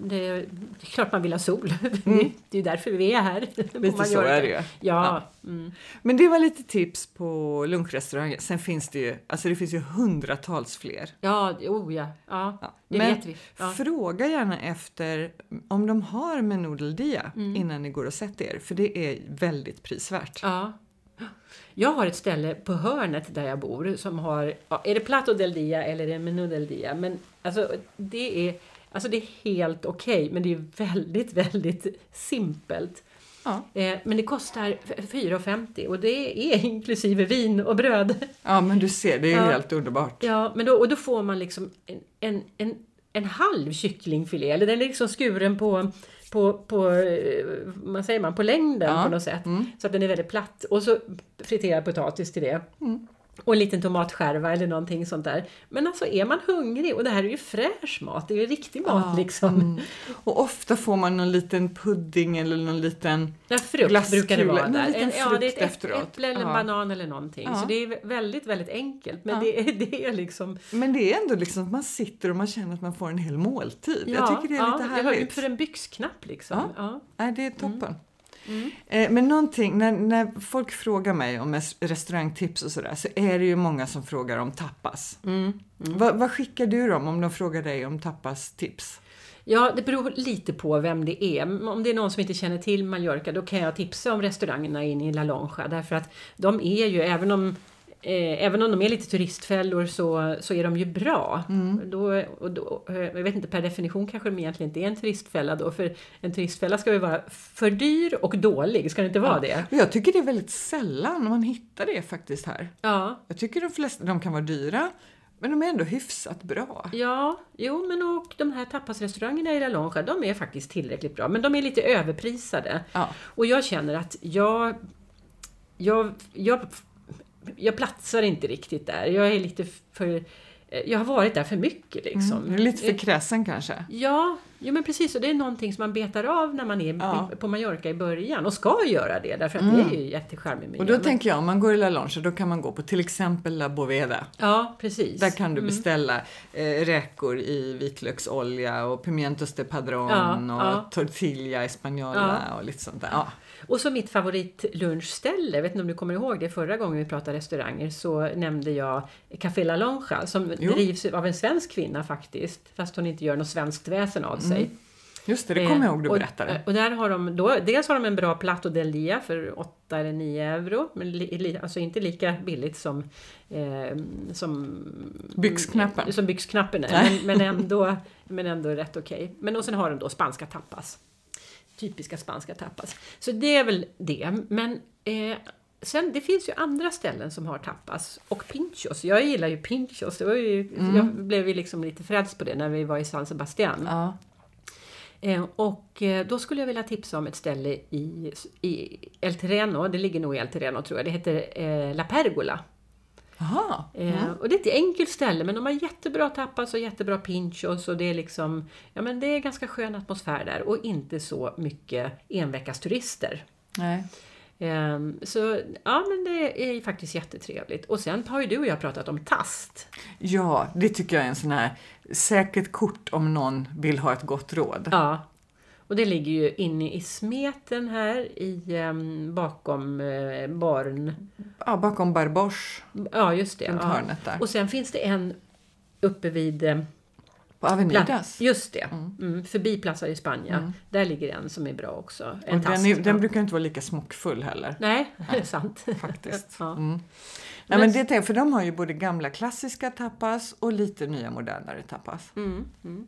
det 0.00 0.26
är 0.28 0.46
klart 0.80 1.12
man 1.12 1.22
vill 1.22 1.32
ha 1.32 1.38
sol. 1.38 1.74
det 2.50 2.58
är 2.58 2.62
därför 2.62 2.90
vi 2.90 3.12
är 3.12 3.20
här. 3.20 3.46
Mm. 3.74 3.82
Lite 3.82 4.04
så 4.04 4.20
är 4.20 4.42
det 4.42 4.48
ju. 4.48 4.58
Ja. 4.80 5.22
Mm. 5.44 5.72
Men 6.02 6.16
det 6.16 6.28
var 6.28 6.38
lite 6.38 6.62
tips 6.62 7.06
på 7.06 7.64
lunchrestauranger. 7.68 8.38
Sen 8.40 8.58
finns 8.58 8.88
det 8.88 8.98
ju, 8.98 9.16
alltså 9.26 9.48
det 9.48 9.56
finns 9.56 9.74
ju 9.74 9.78
hundratals 9.78 10.76
fler. 10.76 11.10
Ja, 11.20 11.52
oh 11.52 11.94
ja. 11.94 12.06
ja, 12.28 12.58
Ja. 12.60 12.74
det 12.88 12.98
Men 12.98 13.14
vet 13.14 13.26
vi. 13.26 13.36
Ja. 13.58 13.70
fråga 13.70 14.26
gärna 14.26 14.60
efter 14.60 15.32
om 15.68 15.86
de 15.86 16.02
har 16.02 16.42
menudel-dia 16.42 17.32
Mm. 17.36 17.56
innan 17.56 17.82
ni 17.82 17.90
går 17.90 18.04
och 18.06 18.14
sätter 18.14 18.44
er, 18.44 18.58
för 18.58 18.74
det 18.74 18.98
är 18.98 19.18
väldigt 19.28 19.82
prisvärt. 19.82 20.40
Ja. 20.42 20.72
Jag 21.74 21.92
har 21.92 22.06
ett 22.06 22.16
ställe 22.16 22.54
på 22.54 22.72
hörnet 22.72 23.34
där 23.34 23.44
jag 23.48 23.58
bor 23.58 23.94
som 23.96 24.18
har, 24.18 24.54
ja, 24.68 24.82
är 24.84 24.94
det 24.94 25.00
Plato 25.00 25.34
del 25.34 25.52
Dia 25.52 25.84
eller 25.84 26.04
är 26.04 26.08
det 26.08 26.18
Menú 26.18 26.46
del 26.46 26.66
Dia? 26.66 26.94
Men 26.94 27.18
alltså 27.42 27.72
det 27.96 28.48
är, 28.48 28.54
alltså 28.90 29.08
det 29.08 29.16
är 29.16 29.22
helt 29.44 29.84
okej, 29.86 30.30
men 30.32 30.42
det 30.42 30.52
är 30.52 30.64
väldigt, 30.76 31.32
väldigt 31.32 31.86
simpelt. 32.12 33.02
Ja. 33.44 33.62
Eh, 33.74 33.98
men 34.04 34.16
det 34.16 34.22
kostar 34.22 34.76
f- 34.84 35.08
4,50 35.12 35.86
och 35.86 36.00
det 36.00 36.54
är 36.54 36.64
inklusive 36.64 37.24
vin 37.24 37.60
och 37.60 37.76
bröd. 37.76 38.14
ja, 38.42 38.60
men 38.60 38.78
du 38.78 38.88
ser, 38.88 39.18
det 39.18 39.32
är 39.32 39.36
Ja. 39.36 39.42
helt 39.42 39.72
underbart. 39.72 40.22
Ja, 40.22 40.52
men 40.56 40.66
då, 40.66 40.72
och 40.72 40.88
då 40.88 40.96
får 40.96 41.22
man 41.22 41.38
liksom 41.38 41.70
en, 41.86 42.00
en, 42.20 42.42
en, 42.58 42.74
en 43.12 43.24
halv 43.24 43.72
kycklingfilé, 43.72 44.50
eller 44.50 44.66
den 44.66 44.82
är 44.82 44.86
liksom 44.86 45.08
skuren 45.08 45.58
på, 45.58 45.90
på, 46.32 46.52
på 46.52 46.88
eh, 46.90 47.44
vad 47.74 48.04
säger 48.04 48.20
man, 48.20 48.34
på 48.34 48.42
längden 48.42 48.90
Ja. 48.96 49.02
på 49.04 49.10
något 49.10 49.22
sätt. 49.22 49.46
Mm. 49.46 49.64
Så 49.78 49.86
att 49.86 49.92
den 49.92 50.02
är 50.02 50.08
väldigt 50.08 50.28
platt. 50.28 50.64
Och 50.64 50.82
så 50.82 50.98
friterad 51.38 51.84
potatis 51.84 52.32
till 52.32 52.42
det. 52.42 52.60
Mm. 52.80 53.06
Och 53.44 53.52
en 53.52 53.58
liten 53.58 53.82
tomatskärva 53.82 54.52
eller 54.52 54.66
någonting 54.66 55.06
sånt 55.06 55.24
där. 55.24 55.44
Men 55.68 55.86
alltså 55.86 56.06
är 56.06 56.24
man 56.24 56.38
hungrig, 56.46 56.94
och 56.94 57.04
det 57.04 57.10
här 57.10 57.24
är 57.24 57.28
ju 57.28 57.36
fräsch 57.36 57.98
mat, 58.02 58.28
det 58.28 58.34
är 58.34 58.38
ju 58.38 58.46
riktig 58.46 58.80
mat 58.82 59.04
Ja, 59.06 59.14
liksom. 59.16 59.54
Mm. 59.54 59.80
Och 60.24 60.40
ofta 60.40 60.76
får 60.76 60.96
man 60.96 61.16
någon 61.16 61.32
liten 61.32 61.74
pudding 61.74 62.38
eller 62.38 62.56
någon 62.56 62.80
liten... 62.80 63.34
Ja, 63.48 63.58
frukt 63.58 63.88
Glasskula, 63.88 64.20
brukar 64.20 64.36
det 64.36 64.44
vara 64.44 64.68
där. 64.68 64.86
liten 64.86 65.02
En, 65.02 65.12
ja, 65.18 65.36
det 65.40 65.46
är 65.46 65.48
ett 65.48 65.58
efteråt. 65.58 66.02
äpple 66.02 66.28
eller 66.28 66.40
en 66.40 66.46
Ja. 66.48 66.52
banan 66.54 66.90
eller 66.90 67.06
någonting. 67.06 67.48
Ja. 67.52 67.60
Så 67.60 67.66
det 67.66 67.74
är 67.74 68.06
väldigt, 68.06 68.46
väldigt 68.46 68.68
enkelt. 68.68 69.24
Men 69.24 69.34
Ja. 69.34 69.40
det, 69.40 69.58
är, 69.68 69.72
det 69.90 70.04
är 70.04 70.12
liksom... 70.12 70.58
Men 70.70 70.92
det 70.92 71.12
är 71.12 71.20
ändå 71.22 71.34
liksom 71.34 71.62
att 71.64 71.70
man 71.70 71.82
sitter 71.82 72.30
och 72.30 72.36
man 72.36 72.46
känner 72.46 72.74
att 72.74 72.80
man 72.82 72.94
får 72.94 73.08
en 73.10 73.18
hel 73.18 73.38
måltid. 73.38 74.04
jag 74.06 74.28
tycker 74.28 74.48
det 74.54 74.60
är 74.60 74.66
ja, 74.68 74.76
lite 74.78 74.88
härligt. 74.88 75.32
för 75.32 75.42
en 75.42 75.56
byxknapp 75.56 76.26
liksom. 76.26 76.56
Ja. 76.58 76.68
Ja. 76.76 77.00
Nej, 77.16 77.32
det 77.32 77.46
är 77.46 77.50
toppen. 77.50 77.82
Mm. 77.82 77.94
Eh, 78.86 79.10
Men 79.10 79.28
någonting, 79.28 79.78
när, 79.78 79.92
när 79.92 80.40
folk 80.40 80.70
frågar 80.70 81.14
mig 81.14 81.40
om 81.40 81.54
es- 81.54 81.76
restaurangtips 81.80 82.62
och 82.62 82.72
sådär 82.72 82.94
så 82.94 83.08
är 83.16 83.38
det 83.38 83.44
ju 83.44 83.56
många 83.56 83.86
som 83.86 84.02
frågar 84.02 84.38
om 84.38 84.52
tapas. 84.52 85.18
Mm. 85.26 85.60
Vad, 85.76 86.18
vad 86.18 86.30
skickar 86.30 86.66
du 86.66 86.88
dem 86.88 87.08
om 87.08 87.20
de 87.20 87.30
frågar 87.30 87.62
dig 87.62 87.86
om 87.86 87.98
tapas-tips? 87.98 89.00
Ja, 89.44 89.72
det 89.76 89.82
beror 89.82 90.12
lite 90.16 90.52
på 90.52 90.80
vem 90.80 91.04
det 91.04 91.24
är. 91.24 91.68
Om 91.68 91.82
det 91.82 91.90
är 91.90 91.94
någon 91.94 92.10
som 92.10 92.20
inte 92.20 92.34
känner 92.34 92.58
till 92.58 92.84
Mallorca, 92.84 93.32
då 93.32 93.42
kan 93.42 93.58
jag 93.58 93.76
tipsa 93.76 94.12
om 94.12 94.22
restaurangerna 94.22 94.84
inne 94.84 95.08
i 95.08 95.12
La 95.12 95.24
Lonja. 95.24 95.68
Därför 95.70 95.96
att 95.96 96.10
de 96.36 96.60
är 96.60 96.86
ju, 96.86 97.00
även 97.02 97.30
om 97.30 97.56
eh, 98.02 98.44
även 98.44 98.62
om 98.62 98.70
de 98.70 98.82
är 98.82 98.88
lite 98.88 99.10
turistfällor 99.10 99.86
så, 99.86 100.36
så 100.40 100.54
är 100.54 100.64
de 100.64 100.76
ju 100.76 100.84
bra. 100.84 101.44
Då, 101.84 102.22
och 102.38 102.50
då, 102.50 102.84
eh, 102.88 102.96
jag 102.96 103.22
vet 103.22 103.34
inte, 103.34 103.48
per 103.48 103.62
definition 103.62 104.06
kanske 104.06 104.30
de 104.30 104.38
egentligen 104.38 104.70
inte 104.70 104.80
är 104.80 104.86
en 104.86 104.96
turistfälla 104.96 105.56
då, 105.56 105.70
för 105.70 105.94
en 106.20 106.32
turistfälla 106.32 106.78
ska 106.78 106.92
ju 106.92 106.98
vara 106.98 107.22
för 107.28 107.70
dyr 107.70 108.14
och 108.22 108.38
dålig, 108.38 108.90
ska 108.90 109.02
det 109.02 109.08
inte 109.08 109.20
vara 109.20 109.40
det? 109.40 109.64
Och 109.70 109.76
jag 109.76 109.92
tycker 109.92 110.12
det 110.12 110.18
är 110.18 110.22
väldigt 110.22 110.50
sällan 110.50 111.24
man 111.24 111.42
hittar 111.42 111.86
det 111.86 112.02
faktiskt 112.02 112.46
här. 112.46 112.68
Ja, 112.80 113.20
Jag 113.28 113.38
tycker 113.38 113.60
de 113.60 113.70
flesta, 113.70 114.04
de 114.04 114.20
kan 114.20 114.32
vara 114.32 114.42
dyra, 114.42 114.90
men 115.38 115.50
de 115.50 115.62
är 115.62 115.66
ändå 115.66 115.84
hyfsat 115.84 116.42
bra. 116.42 116.90
Ja, 116.92 117.40
jo 117.56 117.86
men 117.88 118.02
och 118.02 118.34
de 118.36 118.52
här 118.52 118.64
tapasrestaurangerna 118.64 119.52
i 119.52 119.60
La 119.60 119.68
Longa, 119.68 120.02
de 120.02 120.24
är 120.24 120.34
faktiskt 120.34 120.70
tillräckligt 120.70 121.16
bra. 121.16 121.28
Men 121.28 121.42
de 121.42 121.54
är 121.54 121.62
lite 121.62 121.82
överprisade. 121.82 122.80
Ja. 122.92 123.08
Och 123.22 123.46
jag 123.46 123.64
känner 123.64 123.94
att 123.94 124.16
jag, 124.20 124.74
jag, 125.76 126.14
jag, 126.32 126.60
jag 127.56 127.76
platsar 127.76 128.22
inte 128.22 128.46
riktigt 128.46 128.86
där. 128.86 129.04
Jag 129.06 129.26
är 129.28 129.40
lite 129.40 129.64
för... 129.92 130.24
Jag 130.86 130.98
har 130.98 131.04
varit 131.04 131.34
där 131.34 131.44
för 131.44 131.56
mycket 131.56 132.04
liksom. 132.04 132.44
Mm, 132.46 132.56
lite 132.56 132.82
för 132.86 132.98
kräsen 132.98 133.44
kanske. 133.44 133.84
Ja, 133.88 134.36
jo 134.58 134.72
men 134.74 134.82
precis. 134.84 135.14
Och 135.14 135.20
det 135.20 135.30
är 135.30 135.34
någonting 135.34 135.72
som 135.72 135.82
man 135.82 135.92
betar 135.92 136.24
av 136.24 136.54
när 136.54 136.64
man 136.64 136.80
är 136.80 136.94
Ja. 136.94 137.24
Mm. 137.24 137.36
på 137.36 137.48
Mallorca 137.48 137.88
i 137.88 137.94
början. 137.94 138.46
Och 138.46 138.52
ska 138.52 138.76
göra 138.86 139.20
det, 139.20 139.36
därför 139.36 139.58
att 139.58 139.74
det 139.74 139.96
är 139.96 140.00
ju 140.00 140.10
jättecharmig 140.10 140.68
miljö. 140.68 140.78
Och 140.80 140.86
då 140.86 140.92
Men- 140.92 141.02
tänker 141.02 141.28
jag, 141.28 141.38
om 141.38 141.46
man 141.46 141.60
går 141.60 141.74
i 141.74 141.76
La 141.76 141.88
Longe, 141.90 142.20
då 142.22 142.30
kan 142.30 142.48
man 142.48 142.60
gå 142.60 142.72
på 142.72 142.82
till 142.82 143.00
exempel 143.00 143.58
La 143.58 143.68
Boveda. 143.68 144.26
Ja, 144.38 144.76
precis. 144.80 145.20
Där 145.20 145.30
kan 145.30 145.54
du 145.54 145.58
Mm. 145.60 145.66
beställa 145.66 146.16
eh, 146.52 146.64
räkor 146.64 147.38
i 147.38 147.76
vitlöksolja 147.80 148.84
och 148.84 149.02
pimientos 149.02 149.52
de 149.52 149.64
padron 149.64 150.08
Ja, 150.48 150.54
och 150.56 150.62
ja. 150.76 150.88
tortilla 150.90 151.64
española 151.66 152.56
och 152.58 152.64
lite 152.64 152.84
sånt 152.84 153.00
där. 153.00 153.10
Och 153.70 153.80
så 153.80 153.90
mitt 153.90 154.10
favoritlunchställe, 154.10 155.60
vet 155.60 155.72
inte 155.72 155.82
om 155.82 155.88
du 155.88 155.94
kommer 155.94 156.14
ihåg 156.14 156.40
det 156.40 156.48
förra 156.48 156.76
gången 156.76 156.98
vi 156.98 157.04
pratade 157.04 157.36
restauranger, 157.36 157.90
så 157.90 158.20
nämnde 158.20 158.70
jag 158.70 159.08
Café 159.38 159.64
La 159.64 159.76
Longa 159.76 160.26
som 160.26 160.52
Jo. 160.58 160.72
drivs 160.72 161.04
av 161.04 161.26
en 161.26 161.34
svensk 161.34 161.70
kvinna 161.70 162.04
faktiskt, 162.04 162.60
fast 162.74 162.96
hon 162.96 163.06
inte 163.06 163.24
gör 163.24 163.36
något 163.36 163.48
svenskt 163.48 163.88
väsen 163.88 164.24
av 164.24 164.36
sig. 164.36 164.70
Just 165.26 165.48
det, 165.48 165.54
det 165.54 165.66
kommer 165.66 165.86
jag 165.86 165.94
ihåg 165.94 166.02
du 166.02 166.08
Eh, 166.08 166.12
och, 166.12 166.18
berättade. 166.18 166.62
Och 166.66 166.72
där 166.72 166.90
har 166.90 167.10
de, 167.10 167.36
då, 167.36 167.56
dels 167.66 167.88
har 167.88 167.94
de 167.94 168.04
en 168.04 168.16
bra 168.16 168.34
plato 168.34 168.68
del 168.68 168.92
dia 168.92 169.20
för 169.20 169.58
8 169.58 169.98
eller 169.98 170.12
9 170.12 170.44
euro, 170.44 170.90
men 170.94 171.10
li, 171.12 171.58
alltså 171.62 171.80
inte 171.80 172.00
lika 172.00 172.34
billigt 172.44 172.76
som, 172.76 173.04
eh, 173.48 173.96
som 174.32 174.84
Byxknappen. 175.36 176.12
Som 176.12 176.26
byxknappen 176.26 176.84
är, 176.84 177.10
men, 177.10 177.26
men, 177.26 177.40
ändå, 177.56 177.96
men 178.24 178.46
ändå 178.46 178.68
rätt 178.68 178.96
okej. 178.96 179.34
Men 179.38 179.56
och 179.56 179.64
sen 179.64 179.74
har 179.74 179.90
de 179.90 179.98
då 179.98 180.08
spanska 180.08 180.46
tapas. 180.46 180.98
Typiska 181.80 182.16
spanska 182.16 182.54
tapas. 182.54 182.96
Så 183.18 183.32
det 183.32 183.56
är 183.56 183.64
väl 183.64 183.86
det. 183.98 184.38
Men 184.48 184.80
eh, 185.04 185.36
sen, 185.82 186.12
det 186.12 186.20
finns 186.20 186.48
ju 186.48 186.52
andra 186.56 186.90
ställen 186.90 187.30
som 187.30 187.46
har 187.46 187.58
tapas 187.58 188.20
och 188.28 188.46
pinchos. 188.46 189.04
Jag 189.04 189.24
gillar 189.24 189.48
ju 189.48 189.56
pinchos. 189.56 190.18
Det 190.18 190.24
var 190.24 190.34
ju, 190.34 190.68
Jag 190.94 191.14
blev 191.14 191.48
ju 191.48 191.54
liksom 191.54 191.84
lite 191.84 192.02
frälst 192.02 192.38
på 192.38 192.44
det 192.44 192.54
när 192.54 192.68
vi 192.68 192.84
var 192.84 192.98
i 192.98 193.04
San 193.04 193.26
Sebastian. 193.26 193.86
Ja. 193.86 194.18
Eh, 195.20 195.46
och 195.56 196.02
eh, 196.02 196.26
då 196.26 196.38
skulle 196.38 196.60
jag 196.62 196.66
vilja 196.66 196.82
tipsa 196.82 197.18
om 197.18 197.26
ett 197.26 197.36
ställe 197.36 197.68
i, 197.90 198.32
i 198.60 198.98
El 199.20 199.34
Terreno, 199.34 199.88
det 199.88 199.98
ligger 199.98 200.20
nog 200.20 200.36
i 200.36 200.38
El 200.38 200.48
Terreno 200.48 200.82
tror 200.82 200.98
jag, 200.98 201.06
det 201.06 201.10
heter 201.10 201.62
eh, 201.62 201.94
La 201.94 202.04
Pergola. 202.04 202.60
Jaha. 203.40 203.84
Eh, 203.94 204.30
och 204.30 204.48
det 204.48 204.54
är 204.54 204.60
ett 204.60 204.74
enkelt 204.74 205.08
ställe 205.08 205.44
men 205.44 205.54
de 205.54 205.66
har 205.66 205.72
jättebra 205.72 206.30
tapas 206.30 206.74
och 206.74 206.80
jättebra 206.80 207.18
pinchos 207.18 207.88
och 207.88 207.96
det 207.96 208.04
är 208.04 208.14
liksom, 208.14 208.68
ja 208.94 209.02
men 209.02 209.20
det 209.20 209.26
är 209.26 209.38
ganska 209.38 209.68
skön 209.68 209.94
atmosfär 209.94 210.44
där 210.44 210.62
och 210.62 210.84
inte 210.84 211.20
så 211.20 211.54
mycket 211.56 212.12
enveckas 212.28 212.80
turister. 212.80 213.44
Nej. 213.78 214.04
Ehm, 214.58 215.18
så 215.22 215.60
ja 215.84 216.04
men 216.08 216.24
det 216.24 216.70
är 216.70 216.80
faktiskt 216.80 217.14
jättetrevligt. 217.14 217.84
Och 217.84 218.00
sen 218.00 218.24
har 218.28 218.40
ju 218.40 218.46
du 218.46 218.58
och 218.58 218.66
jag 218.66 218.80
pratat 218.80 219.08
om 219.08 219.24
tast. 219.24 219.88
Ja, 220.18 220.66
det 220.74 220.88
tycker 220.88 221.16
jag 221.16 221.24
är 221.24 221.28
en 221.28 221.36
sån 221.36 221.50
här 221.50 221.70
säkert 222.12 222.72
kort 222.72 223.08
om 223.12 223.34
någon 223.34 223.68
vill 223.78 223.98
ha 223.98 224.12
ett 224.12 224.22
gott 224.22 224.52
råd. 224.52 224.88
Ja. 224.92 225.29
Och 225.90 225.96
det 225.96 226.04
ligger 226.04 226.32
ju 226.32 226.54
inne 226.54 226.92
i 226.92 227.00
smeten 227.00 227.88
här 227.88 228.38
i, 228.38 228.76
ehm, 228.76 229.34
bakom 229.34 230.00
eh, 230.00 230.48
baren. 230.48 231.28
Ja, 231.66 231.76
bakom 231.76 232.12
Barboche, 232.12 232.82
Ja, 233.12 233.34
just 233.34 233.58
det. 233.58 233.68
runt 233.68 233.82
Ja. 233.82 233.88
hörnet 233.88 234.24
där. 234.24 234.36
Och 234.40 234.48
sen 234.48 234.68
finns 234.68 234.92
det 234.92 235.06
en 235.06 235.34
uppe 236.00 236.30
vid 236.30 236.62
eh, 236.62 236.78
På 237.60 237.66
Avenidas. 237.66 238.40
Just 238.40 238.72
det, 238.72 238.88
mm. 239.20 239.44
förbi 239.44 239.78
Plaza 239.78 240.08
i 240.08 240.16
Spanien. 240.16 240.72
Där 240.90 241.04
ligger 241.04 241.34
en 241.34 241.50
som 241.50 241.66
är 241.66 241.72
bra 241.72 241.90
också. 241.90 242.38
En 242.46 242.58
Och 242.58 242.64
den, 242.64 242.86
är, 242.86 242.96
den 242.96 243.20
brukar 243.20 243.40
inte 243.40 243.52
vara 243.52 243.62
lika 243.62 243.80
smockfull 243.80 244.42
heller. 244.42 244.76
Nej, 244.80 245.14
det 245.32 245.38
är 245.38 245.44
sant. 245.44 245.86
Faktiskt. 246.00 246.56
Ja. 246.58 246.98
Nej, 247.70 247.78
men 247.78 247.92
det, 247.92 248.10
är- 248.16 248.22
för 248.22 248.34
de 248.34 248.52
har 248.52 248.62
ju 248.64 248.72
både 248.72 248.92
gamla 248.92 249.30
klassiska 249.30 249.90
tapas 249.90 250.54
och 250.60 250.72
lite 250.72 251.06
nya 251.06 251.30
modernare 251.30 251.82
tapas. 251.82 252.32
Mm, 252.36 252.64
mm. 252.84 253.06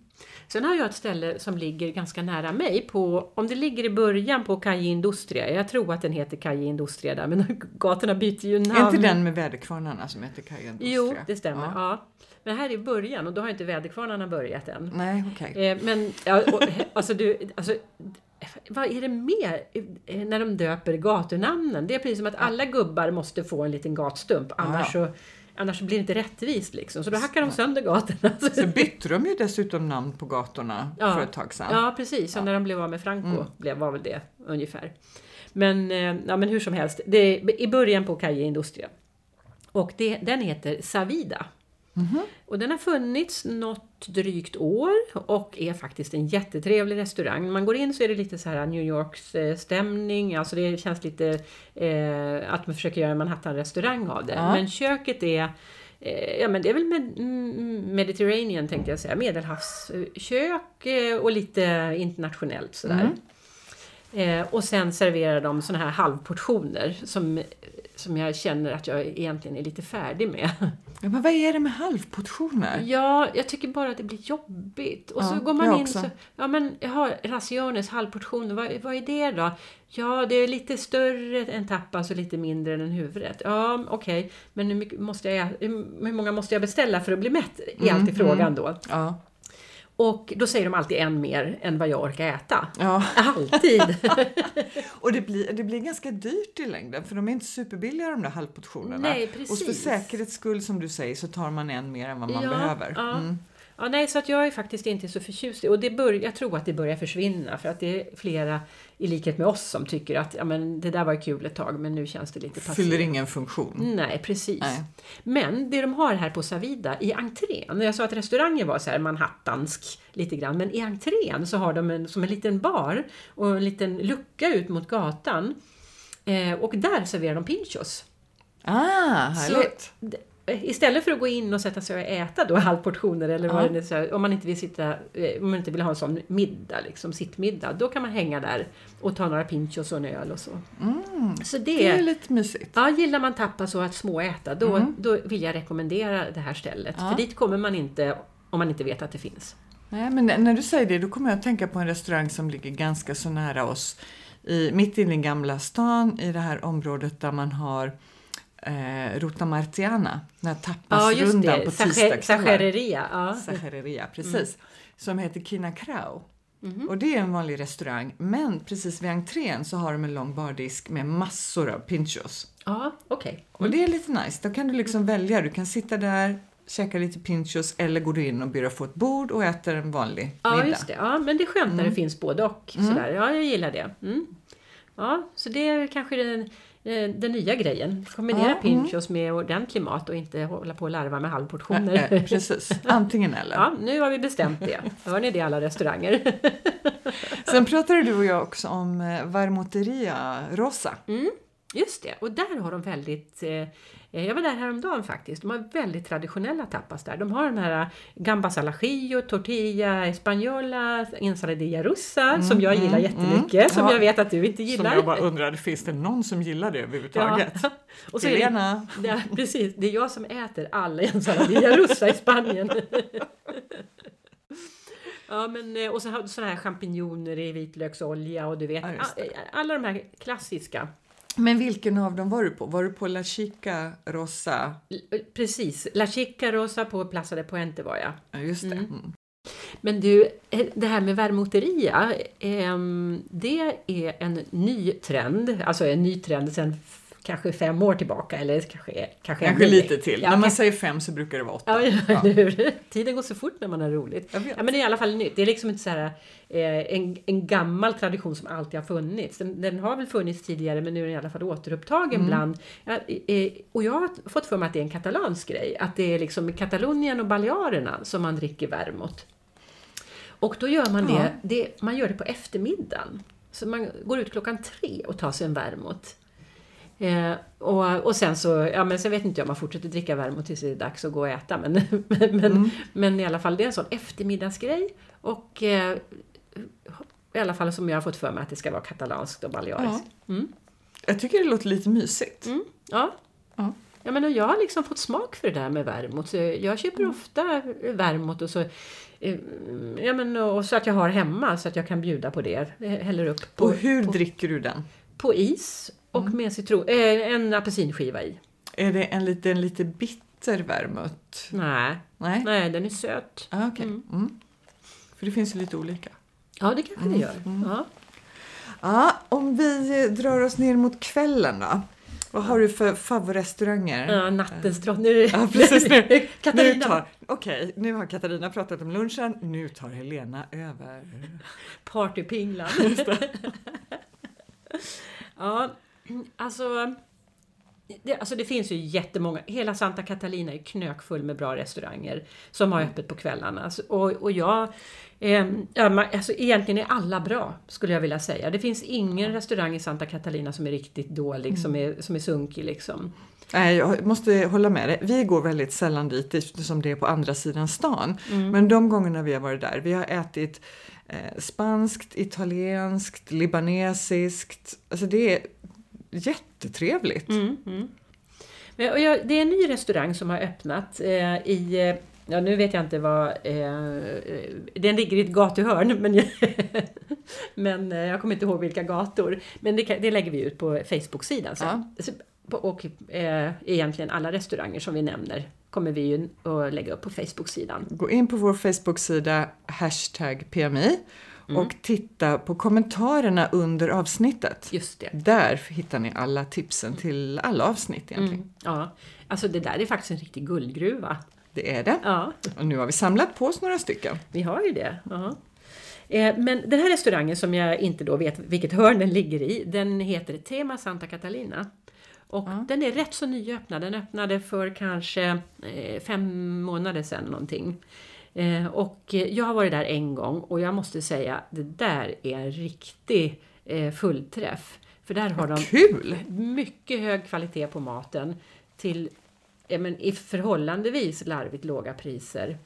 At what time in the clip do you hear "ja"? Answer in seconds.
11.65-11.73, 11.75-12.07, 16.25-16.43, 30.99-31.15, 31.71-31.95, 36.27-36.37, 54.35-54.53, 56.41-56.49, 71.05-71.09, 72.85-73.29, 75.35-75.41, 76.37-76.47, 79.89-80.27, 83.45-83.85, 88.91-89.15, 92.79-93.03, 102.43-102.51, 102.97-103.17, 103.83-103.89, 110.35-110.45, 133.49-133.55, 142.75-142.91, 146.99-147.11, 160.67-160.75, 162.77-163.35, 172.67-172.93, 180.43-180.51, 180.93-181.19, 183.15-183.33, 184.97-185.29, 188.43-188.51, 193.57-193.75, 213.89-213.93, 217.63-217.71, 219.05-219.21, 225.29-225.49, 229.17-229.25, 238.31-238.39, 250.23-250.31, 251.85-251.93, 252.09-252.19, 254.33-254.41, 262.85-262.93, 271.09-271.15, 278.73-278.85, 292.89-293.15, 293.57-293.73, 294.03-294.13, 299.97-300.13, 316.61-316.75, 317.65-317.87, 318.81-319.17, 324.13-324.31, 325.33-325.49, 335.39-335.71, 372.27-372.41, 398.65-398.97, 402.05-402.33, 405.11-405.37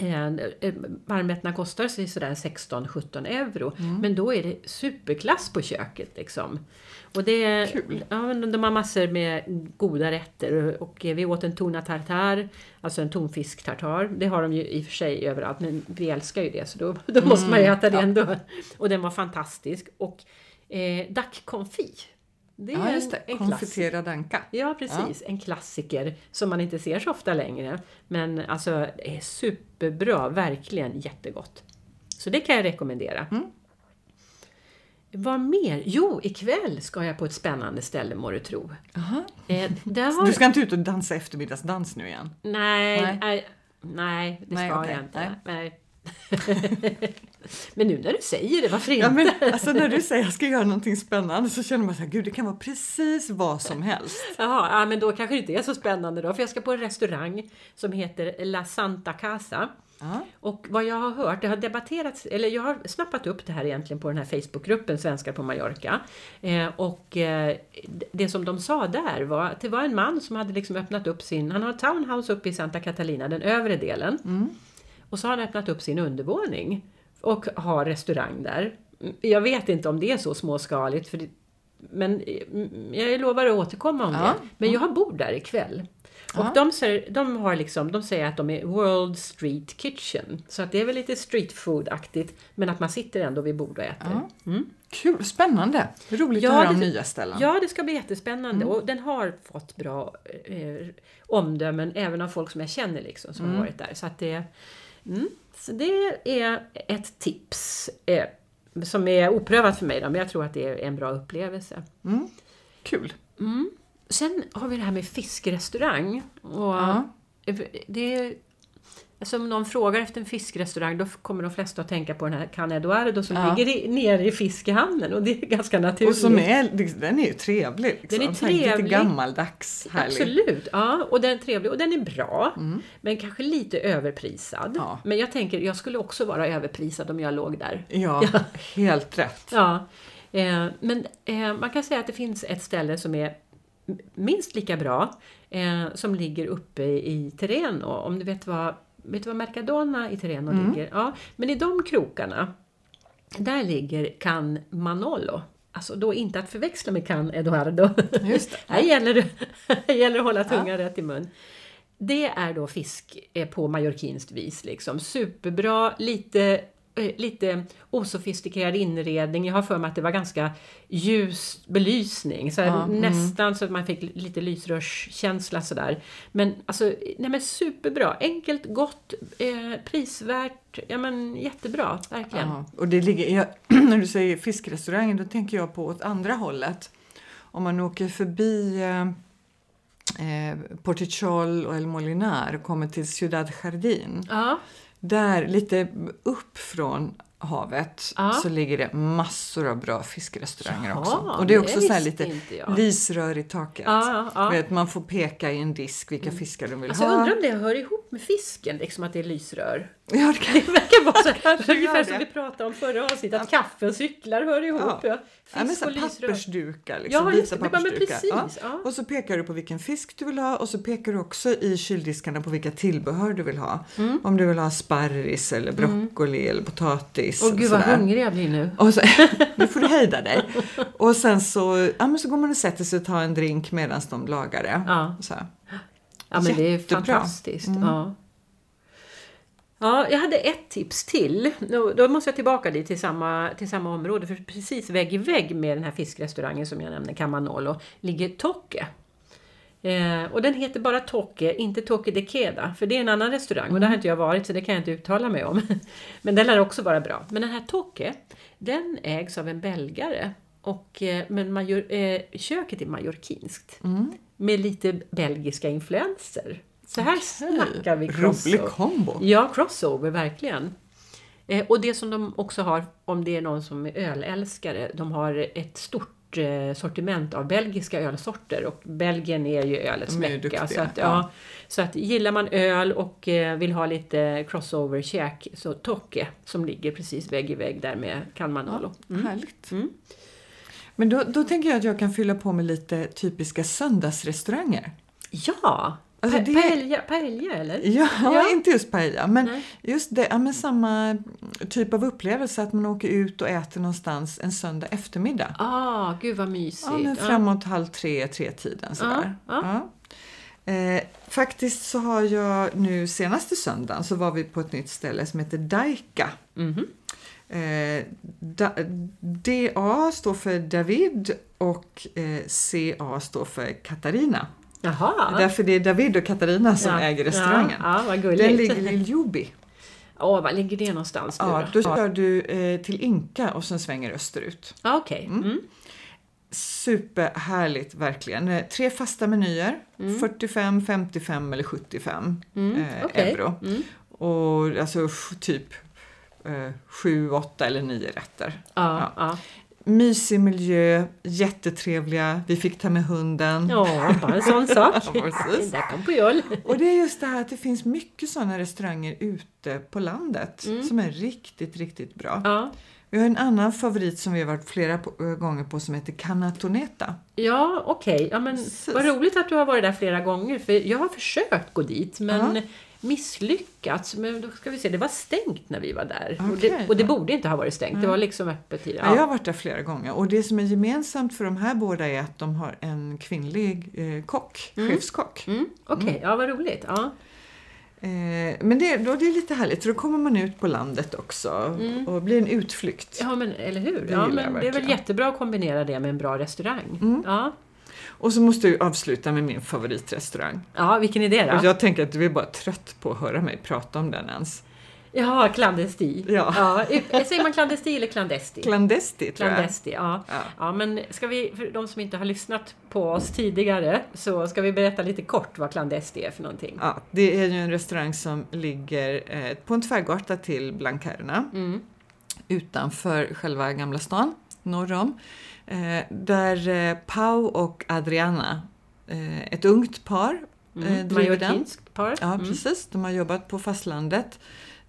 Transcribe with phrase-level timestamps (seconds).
[0.00, 0.74] Eh, eh,
[1.06, 6.10] Varmrätterna kostar sig sådär 16-17 euro, men då är det superklass på köket.
[6.16, 6.58] Liksom.
[7.14, 8.04] Och det, Kul.
[8.08, 9.44] Ja, de har massor med
[9.76, 12.48] goda rätter och vi åt en tuna tartar,
[12.80, 14.04] alltså en tonfisk tartar.
[14.04, 16.78] Det har de ju i och för sig överallt, men vi älskar ju det så
[16.78, 18.36] då, då måste man ju äta det ändå.
[18.78, 19.88] Och den var fantastisk.
[19.96, 20.18] Och
[20.68, 21.90] eh, dackkonfi.
[22.56, 23.16] Det är Ja, just det.
[23.16, 23.38] en, en.
[23.38, 24.42] Konfiterad anka.
[24.50, 25.22] Ja, precis.
[25.26, 27.78] En klassiker som man inte ser så ofta längre.
[28.08, 30.28] Men alltså, det är superbra.
[30.28, 31.62] Verkligen jättegott.
[32.08, 33.26] Så det kan jag rekommendera.
[33.30, 33.44] Mm.
[35.14, 35.82] Vad mer?
[35.86, 38.70] Jo, ikväll ska jag på ett spännande ställe må du tro.
[38.94, 40.26] Eh, har...
[40.26, 42.30] Du ska inte ut och dansa eftermiddagsdans nu igen?
[42.42, 43.18] Nej, Nej.
[43.20, 43.46] nej,
[43.80, 44.92] nej, det Nej, ska okej.
[44.92, 45.34] jag inte.
[45.44, 45.81] Nej.
[47.74, 49.06] men nu när du säger det, varför inte?
[49.06, 51.94] Ja, men, alltså, när du säger att jag ska göra någonting spännande så känner man
[51.94, 54.24] så här, gud det kan vara precis vad som helst.
[54.38, 56.72] Jaha, ja, men då kanske det inte är så spännande då, för jag ska på
[56.72, 59.68] en restaurang som heter La Santa Casa.
[60.02, 60.20] Ja.
[60.40, 63.64] Och vad jag har hört, det har debatterats, eller jag har snappat upp det här
[63.64, 66.00] egentligen på den här Facebookgruppen Svenskar på Mallorca.
[66.40, 67.56] Eh, och eh,
[68.12, 71.06] det som de sa där var att det var en man som hade liksom öppnat
[71.06, 74.18] upp sin, han har ett townhouse uppe i Santa Catalina, den övre delen.
[75.12, 76.82] Och så har han öppnat upp sin undervåning
[77.20, 78.76] och har restaurang där.
[79.20, 81.28] Jag vet inte om det är så småskaligt, för det,
[81.78, 84.20] men mm, jag lovar att återkomma om Ja.
[84.20, 84.48] det.
[84.58, 85.86] Men jag bor där ikväll.
[86.34, 86.52] Och Ja.
[86.54, 90.42] de, säger, de, har liksom, de säger att de är World Street Kitchen.
[90.48, 93.78] Så att det är väl lite street food-aktigt, men att man sitter ändå vid bord
[93.78, 94.20] och äter.
[94.44, 94.52] Ja.
[94.90, 95.88] Kul, spännande.
[96.08, 97.38] Roligt Ja, att höra om det- nya ställen.
[97.40, 98.64] Ja, det ska bli jättespännande.
[98.64, 100.86] Och den har fått bra eh,
[101.26, 103.90] omdömen även av folk som jag känner liksom, som har varit där.
[103.94, 104.42] Så, att det,
[105.06, 107.90] mm, så det är ett tips.
[108.06, 108.24] Eh,
[108.84, 111.82] som är oprövat för mig då, men jag tror att det är en bra upplevelse.
[112.04, 112.28] Mm.
[112.82, 113.12] Kul.
[114.08, 116.22] Sen har vi det här med fiskrestaurang.
[116.42, 117.08] Och Ja.
[117.86, 118.34] det
[119.22, 122.34] alltså om någon frågar efter en fiskrestaurang då kommer de flesta att tänka på den
[122.38, 123.54] här Can Eduardo som Ja.
[123.54, 126.08] ligger i, nere i fiskehamnen och det är ganska naturligt.
[126.10, 126.68] Och som är,
[127.00, 127.98] den är ju trevlig.
[128.02, 128.18] Liksom.
[128.18, 128.90] Den är här Lite trevlig.
[128.90, 130.12] gammaldags, härlig.
[130.22, 131.06] Absolut, ja.
[131.10, 132.54] Och den är trevlig och den är bra.
[133.00, 134.66] Men kanske lite överprisad.
[134.66, 134.76] Mm.
[134.76, 134.98] Ja.
[135.04, 137.84] Men jag tänker, jag skulle också vara överprisad om jag låg där.
[137.88, 138.22] Ja,
[138.74, 139.48] helt rätt.
[139.52, 139.86] Ja.
[140.32, 143.34] Eh, men eh, man kan säga att det finns ett ställe som är
[144.14, 145.20] minst lika bra.
[145.50, 147.86] Eh, som ligger uppe i Terreno.
[147.86, 150.70] Om du vet vad, vet du vad Mercadona i Terreno Mm.
[150.72, 150.88] ligger?
[150.92, 152.54] Ja, men i de krokarna,
[153.38, 155.40] där ligger Can Manolo.
[155.72, 157.88] Alltså då inte att förväxla med Can Eduardo.
[158.22, 158.56] Just det.
[158.66, 159.24] Här gäller det,
[159.86, 161.28] här gäller det att hålla tungan rätt i mun.
[161.98, 164.64] Det är då fisk eh, på mallorquinskt vis.
[164.64, 165.00] Liksom.
[165.00, 166.60] Superbra, lite,
[166.94, 169.44] lite osofistikerad inredning.
[169.44, 170.50] Jag har för mig att det var ganska
[170.88, 172.52] ljus belysning.
[172.52, 173.00] Så Ja, mm.
[173.00, 176.02] Nästan så att man fick lite lysrörskänsla sådär.
[176.32, 176.84] Men alltså,
[177.18, 178.16] nej men superbra.
[178.20, 180.78] Enkelt, gott, eh, prisvärt.
[180.88, 182.48] Ja men jättebra, verkligen.
[182.48, 186.34] Ja, och det ligger, jag, när du säger fiskrestaurangen då tänker jag på åt andra
[186.34, 186.90] hållet.
[187.38, 189.02] Om man åker förbi eh,
[190.26, 194.26] eh, Portichol och El Molinar och kommer till Ciudad Jardín.
[194.30, 194.58] Ja,
[195.04, 195.88] där lite
[196.22, 197.14] upp från
[197.46, 198.32] havet Ja.
[198.32, 201.16] så ligger det massor av bra fiskrestauranger Jaha, också.
[201.38, 202.78] Och det är också så lite jag.
[202.78, 203.84] lysrör i taket.
[203.88, 204.50] Ja, ja, ja.
[204.50, 207.18] Vet, man får peka i en disk vilka fiskar de vill Alltså, jag ha.
[207.18, 209.90] undrar om det hör ihop med fisken, liksom att det är lysrör.
[210.14, 210.54] Ja, det kan...
[210.54, 213.94] Det verkar vara så, kanske ungefär som vi pratade om förra avsnittet, att kaffe och
[213.94, 214.80] cyklar hör ihop.
[214.80, 215.00] Ja.
[215.02, 215.18] Ja.
[215.54, 216.28] Ja, Fisk så och lysrör.
[216.28, 217.96] pappersdukar, liksom, Ja, vita pappersdukar.
[218.06, 218.80] precis, ja.
[218.84, 221.48] Och så pekar du på vilken fisk du vill ha och så pekar du också
[221.50, 223.84] i kyldiskarna på vilka tillbehör du vill ha.
[223.98, 224.20] Mm.
[224.24, 227.31] Om du vill ha sparris eller broccoli eller potatis.
[227.42, 227.96] Åh och gud vad sådär.
[227.96, 228.70] hungrig jag blir nu.
[228.78, 229.00] Och så,
[229.56, 230.42] nu får du hejda dig.
[230.98, 233.72] Och sen så, ja, men så går man och sätter sig och tar en drink
[233.72, 234.82] medan de lagar det.
[234.86, 235.16] Ja.
[235.20, 235.34] Så.
[236.28, 236.96] Ja men det är Jättebra.
[236.96, 237.04] Mm.
[237.06, 237.68] fantastiskt.
[237.80, 238.14] Ja.
[239.78, 241.50] Ja, jag hade ett tips till.
[241.96, 244.26] Då, måste jag tillbaka dit till samma, till samma område.
[244.26, 248.86] För precis vägg i vägg med den här fiskrestaurangen som jag nämnde, Camanolo, ligger Toque.
[249.82, 252.74] Eh, och den heter bara Toque, inte Toque de Queda.
[252.78, 254.74] För det är en annan restaurang och där har inte jag varit så det kan
[254.74, 255.60] jag inte uttala mig om.
[256.22, 257.26] Men den lär också vara bra.
[257.30, 258.14] Men den här Toque,
[258.58, 260.30] den ägs av en belgare.
[260.64, 263.80] Och, eh, men major, eh, köket är mallorquinskt.
[264.36, 266.62] Med lite belgiska influenser.
[266.86, 268.58] Så här snackar vi Rolig crossover.
[268.68, 269.18] kombo.
[269.20, 270.74] Ja, crossover, verkligen.
[271.46, 275.12] Eh, och det som de också har, om det är någon som är ölälskare, de
[275.12, 280.66] har ett stort eh, sortiment av belgiska ölsorter och Belgien är ju ölets mecka.
[280.66, 281.02] Så att, ja.
[281.02, 281.30] ja,
[281.68, 286.92] så att gillar man öl och eh, vill ha lite crossover-käk så Tokke som ligger
[286.92, 288.94] precis vägg i vägg där med Can Manolo.
[289.10, 289.26] Mm.
[289.26, 289.70] Härligt.
[290.96, 294.90] Men då, då tänker jag att jag kan fylla på med lite typiska söndagsrestauranger.
[295.30, 297.80] Ja, Alltså Pa- det- Paella, paella eller?
[297.84, 298.50] Ja, Ja.
[298.50, 299.64] inte just paella, men Nej.
[299.82, 301.16] just det, ja, men samma
[301.68, 305.54] typ av upplevelse att man åker ut och äter någonstans en söndag eftermiddag.
[305.58, 306.88] Ah, gud vad mysigt.
[306.92, 309.36] Ja, men framåt halv tre, tre tiden sådär.
[309.48, 309.62] Ja,
[310.66, 310.72] Ja.
[310.72, 315.26] Eh, faktiskt så har jag nu senaste söndagen så var vi på ett nytt ställe
[315.26, 316.28] som heter Daika.
[316.54, 316.86] Mhm.
[317.48, 318.04] Eh,
[318.40, 318.70] da,
[319.20, 324.46] DA står för David och eh, CA står för Katarina.
[324.84, 325.34] Jaha.
[325.38, 327.00] Därför det är David och Katarina som Ja.
[327.00, 327.80] äger restaurangen.
[327.82, 329.52] Ja, ja vad Den ligger i Ljubi.
[330.18, 331.80] Åh, var ligger det någonstans nu Ja, då?
[331.80, 334.74] då kör du eh, till Inka och sen svänger österut.
[334.82, 335.24] Ah, Okej.
[335.26, 335.60] Mm.
[336.50, 338.48] Superhärligt verkligen.
[338.48, 339.78] Eh, Tre fasta menyer,
[340.20, 342.80] 45, 55 eller 75 Mm.
[342.82, 343.30] eh, okej.
[343.30, 343.54] euro.
[343.62, 343.82] Mm.
[344.18, 345.08] Och alltså
[345.40, 345.66] typ
[346.44, 348.62] eh, 7, 8 eller 9 rätter.
[348.74, 349.38] Ja, ja.
[349.84, 352.40] Mysig miljö, jättetrevliga.
[352.46, 353.68] Vi fick ta med hunden.
[353.68, 354.94] Ja, bara en sån sak.
[355.14, 355.22] Ja.
[355.72, 356.42] Där kom på joll.
[356.64, 360.66] Och det är just det här att det finns mycket sådana restauranger ute på landet
[360.88, 362.32] som är riktigt, riktigt bra.
[362.36, 362.42] Mm.
[362.52, 362.72] Ja.
[363.10, 365.94] Vi har en annan favorit som vi har varit flera på, äh, gånger på som
[365.94, 367.14] heter Canatoneta.
[367.36, 368.28] Ja, okej.
[368.30, 368.94] Ja, men Precis.
[368.94, 370.58] vad roligt att du har varit där flera gånger.
[370.58, 372.62] För jag har försökt gå dit, men Ja.
[373.02, 374.14] Misslyckats.
[374.14, 376.36] Men då ska vi se, det var stängt när vi var där.
[376.40, 378.00] och, Okej, det, och det borde inte ha varit stängt.
[378.00, 378.96] Det var liksom öppet tid.
[378.98, 379.14] Ja.
[379.14, 382.08] Jag har varit där flera gånger och det som är gemensamt för de här båda
[382.08, 385.44] är att de har en kvinnlig eh, kock, chefskock.
[385.46, 386.84] Mm, okej, ja vad roligt.
[386.88, 387.10] Ja.
[388.00, 391.14] Eh, men det, då, det är lite härligt, så då kommer man ut på landet
[391.14, 393.18] också och blir en utflykt.
[393.20, 394.00] ja, men eller hur?
[394.00, 397.22] Det Ja, men det är väl jättebra att kombinera det med en bra restaurang.
[397.26, 397.52] Ja.
[398.22, 400.60] Och så måste jag avsluta med min favoritrestaurang.
[400.74, 401.56] ja, vilken det då?
[401.56, 404.28] Och jag tänker att du är bara trött på att höra mig prata om den
[404.28, 404.62] ens.
[405.12, 406.24] Ja, clandesti.
[406.28, 406.54] Ja.
[406.56, 408.62] Ja, säger man clandesti eller clandesti?
[408.62, 409.56] Clandesti tror jag.
[409.56, 410.24] Clandesti, ja.
[410.28, 410.34] Ja.
[410.58, 410.72] ja.
[410.72, 414.72] men ska vi, för de som inte har lyssnat på oss tidigare, så ska vi
[414.72, 416.78] berätta lite kort vad clandesti är för någonting.
[416.80, 421.80] Ja, det är ju en restaurang som ligger eh, på en tvärgata till Blanquerna Mm.
[422.48, 425.18] utanför själva Gamla stan, norr om.
[425.66, 428.62] Eh, där eh, Pau och Adriana,
[429.06, 430.40] eh, ett ungt par,
[430.76, 431.08] Mm.
[431.08, 431.64] driver den.
[431.94, 432.14] Par.
[432.20, 432.46] Ja, Mm.
[432.46, 432.86] precis.
[432.86, 434.38] De har jobbat på fastlandet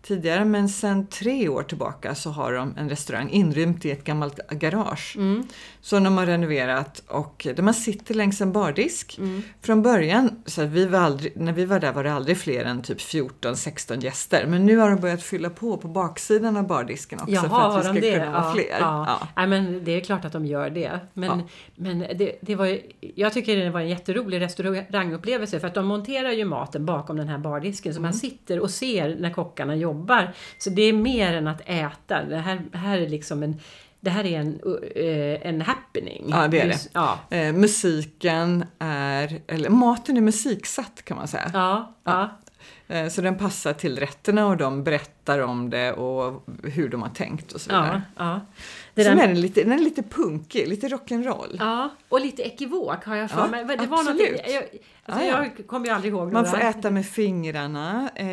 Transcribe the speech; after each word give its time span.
tidigare 0.04 0.46
men 0.46 0.70
sedan 0.70 1.08
tre 1.08 1.50
år 1.50 1.64
tillbaka 1.64 2.16
så 2.16 2.30
har 2.30 2.54
de 2.54 2.74
en 2.78 2.90
restaurang 2.90 3.30
inrymt 3.30 3.86
i 3.86 3.92
ett 3.92 4.04
gammalt 4.04 4.40
garage 4.50 5.16
Mm. 5.18 5.48
som 5.82 6.04
de 6.04 6.18
har 6.18 6.26
renoverat 6.26 7.04
och 7.08 7.48
där 7.56 7.64
man 7.64 7.74
sitter 7.74 8.14
längs 8.14 8.42
en 8.42 8.52
bardisk. 8.52 9.18
Mm. 9.18 9.42
Från 9.62 9.82
början, 9.82 10.44
så 10.46 10.66
vi 10.66 10.86
var 10.86 11.00
aldrig, 11.00 11.38
när 11.38 11.54
vi 11.54 11.66
var 11.66 11.80
där 11.80 11.94
var 11.94 12.04
det 12.04 12.14
aldrig 12.14 12.38
fler 12.38 12.66
än 12.66 12.82
typ 12.82 13.00
14-16 13.00 14.02
gäster 14.04 14.46
men 14.48 14.66
nu 14.66 14.78
har 14.78 14.90
de 14.90 15.00
börjat 15.02 15.24
fylla 15.24 15.50
på 15.50 15.78
på 15.78 15.88
baksidan 15.88 16.58
av 16.58 16.68
bardisken 16.68 17.20
också 17.20 17.32
Jaha, 17.34 17.72
för 17.82 17.90
att 17.90 17.96
vi 17.96 18.00
ska 18.02 18.10
de 18.10 18.14
kunna 18.20 18.32
vara 18.32 18.44
ja, 18.48 18.54
fler. 18.54 18.78
Ja. 18.80 19.06
Ja. 19.22 19.28
Nej, 19.36 19.48
men 19.48 19.84
det 19.84 19.92
är 19.92 20.02
klart 20.02 20.26
att 20.26 20.32
de 20.34 20.46
gör 20.46 20.70
det. 20.70 21.00
Men, 21.14 21.30
Ja. 21.40 21.48
men 21.76 22.00
det, 22.00 22.36
det 22.42 22.56
var 22.56 22.80
jag 23.16 23.34
tycker 23.34 23.58
det 23.58 23.70
var 23.70 23.80
en 23.80 23.90
jätterolig 23.90 24.42
restaurangupplevelse 24.42 25.60
för 25.60 25.68
att 25.68 25.74
de 25.74 25.86
monterar 25.86 26.32
ju 26.32 26.46
maten 26.46 26.86
bakom 26.86 27.18
den 27.18 27.28
här 27.28 27.38
bardisken 27.38 27.94
så 27.94 28.00
Mm. 28.00 28.08
man 28.08 28.14
sitter 28.14 28.60
och 28.60 28.70
ser 28.70 29.16
när 29.20 29.30
kockarna 29.34 29.76
jobbar. 29.76 29.93
Så 30.58 30.70
det 30.70 30.82
är 30.82 30.94
mer 30.94 31.34
än 31.34 31.48
att 31.48 31.62
äta. 31.66 32.24
Det 32.24 32.38
här, 32.38 32.62
här 32.74 32.98
är 32.98 33.10
liksom 33.10 33.44
en 33.44 33.60
det 34.00 34.10
här 34.10 34.26
är 34.26 34.40
en, 34.40 34.60
eh, 34.96 35.48
en 35.48 35.62
happening. 35.62 36.26
Ja, 36.30 36.48
det 36.48 36.60
är 36.62 36.68
det. 36.68 36.90
Ja, 36.94 37.20
Eh, 37.30 37.54
musiken 37.54 38.66
är, 38.80 39.42
eller 39.48 39.70
maten 39.70 40.18
är 40.18 40.22
musiksatt 40.22 41.02
kan 41.04 41.18
man 41.18 41.28
säga. 41.28 41.52
ja, 41.54 41.94
ja. 42.04 42.30
Eh, 42.88 43.08
Så 43.10 43.22
den 43.22 43.38
passar 43.38 43.74
till 43.74 44.00
rätterna 44.00 44.48
och 44.48 44.58
de 44.58 44.84
berättar 44.84 45.40
om 45.40 45.70
det 45.70 45.92
och 45.94 46.46
hur 46.64 46.90
de 46.90 47.02
har 47.02 47.10
tänkt 47.10 47.52
och 47.52 47.62
så 47.62 47.72
ja, 47.72 47.82
vidare. 47.82 48.02
ja. 48.18 48.40
Det 48.94 49.04
Sen 49.04 49.18
där- 49.18 49.24
är 49.24 49.28
den 49.28 49.42
lite, 49.42 49.64
den 49.64 49.72
är 49.72 49.78
lite 49.84 50.04
punkig, 50.04 50.68
lite 50.68 50.88
rock'n'roll. 50.88 51.56
Ja, 51.60 51.90
och 52.10 52.22
lite 52.22 52.42
ekivok 52.42 53.06
har 53.06 53.16
jag 53.16 53.32
för 53.32 53.40
Ja, 53.42 53.48
mig. 53.48 53.64
Det 53.66 53.76
var 53.86 54.00
absolut. 54.00 54.06
någonting, 54.06 54.54
jag, 54.54 54.64
alltså 55.06 55.26
Ja, 55.26 55.32
ja. 55.44 55.50
jag 55.58 55.68
kommer 55.68 55.86
ju 55.88 55.92
aldrig 55.94 56.14
ihåg 56.14 56.32
Man 56.34 56.46
får 56.46 56.58
äta 56.60 56.90
med 56.92 57.06
fingrarna. 57.06 58.10
Eh, 58.16 58.28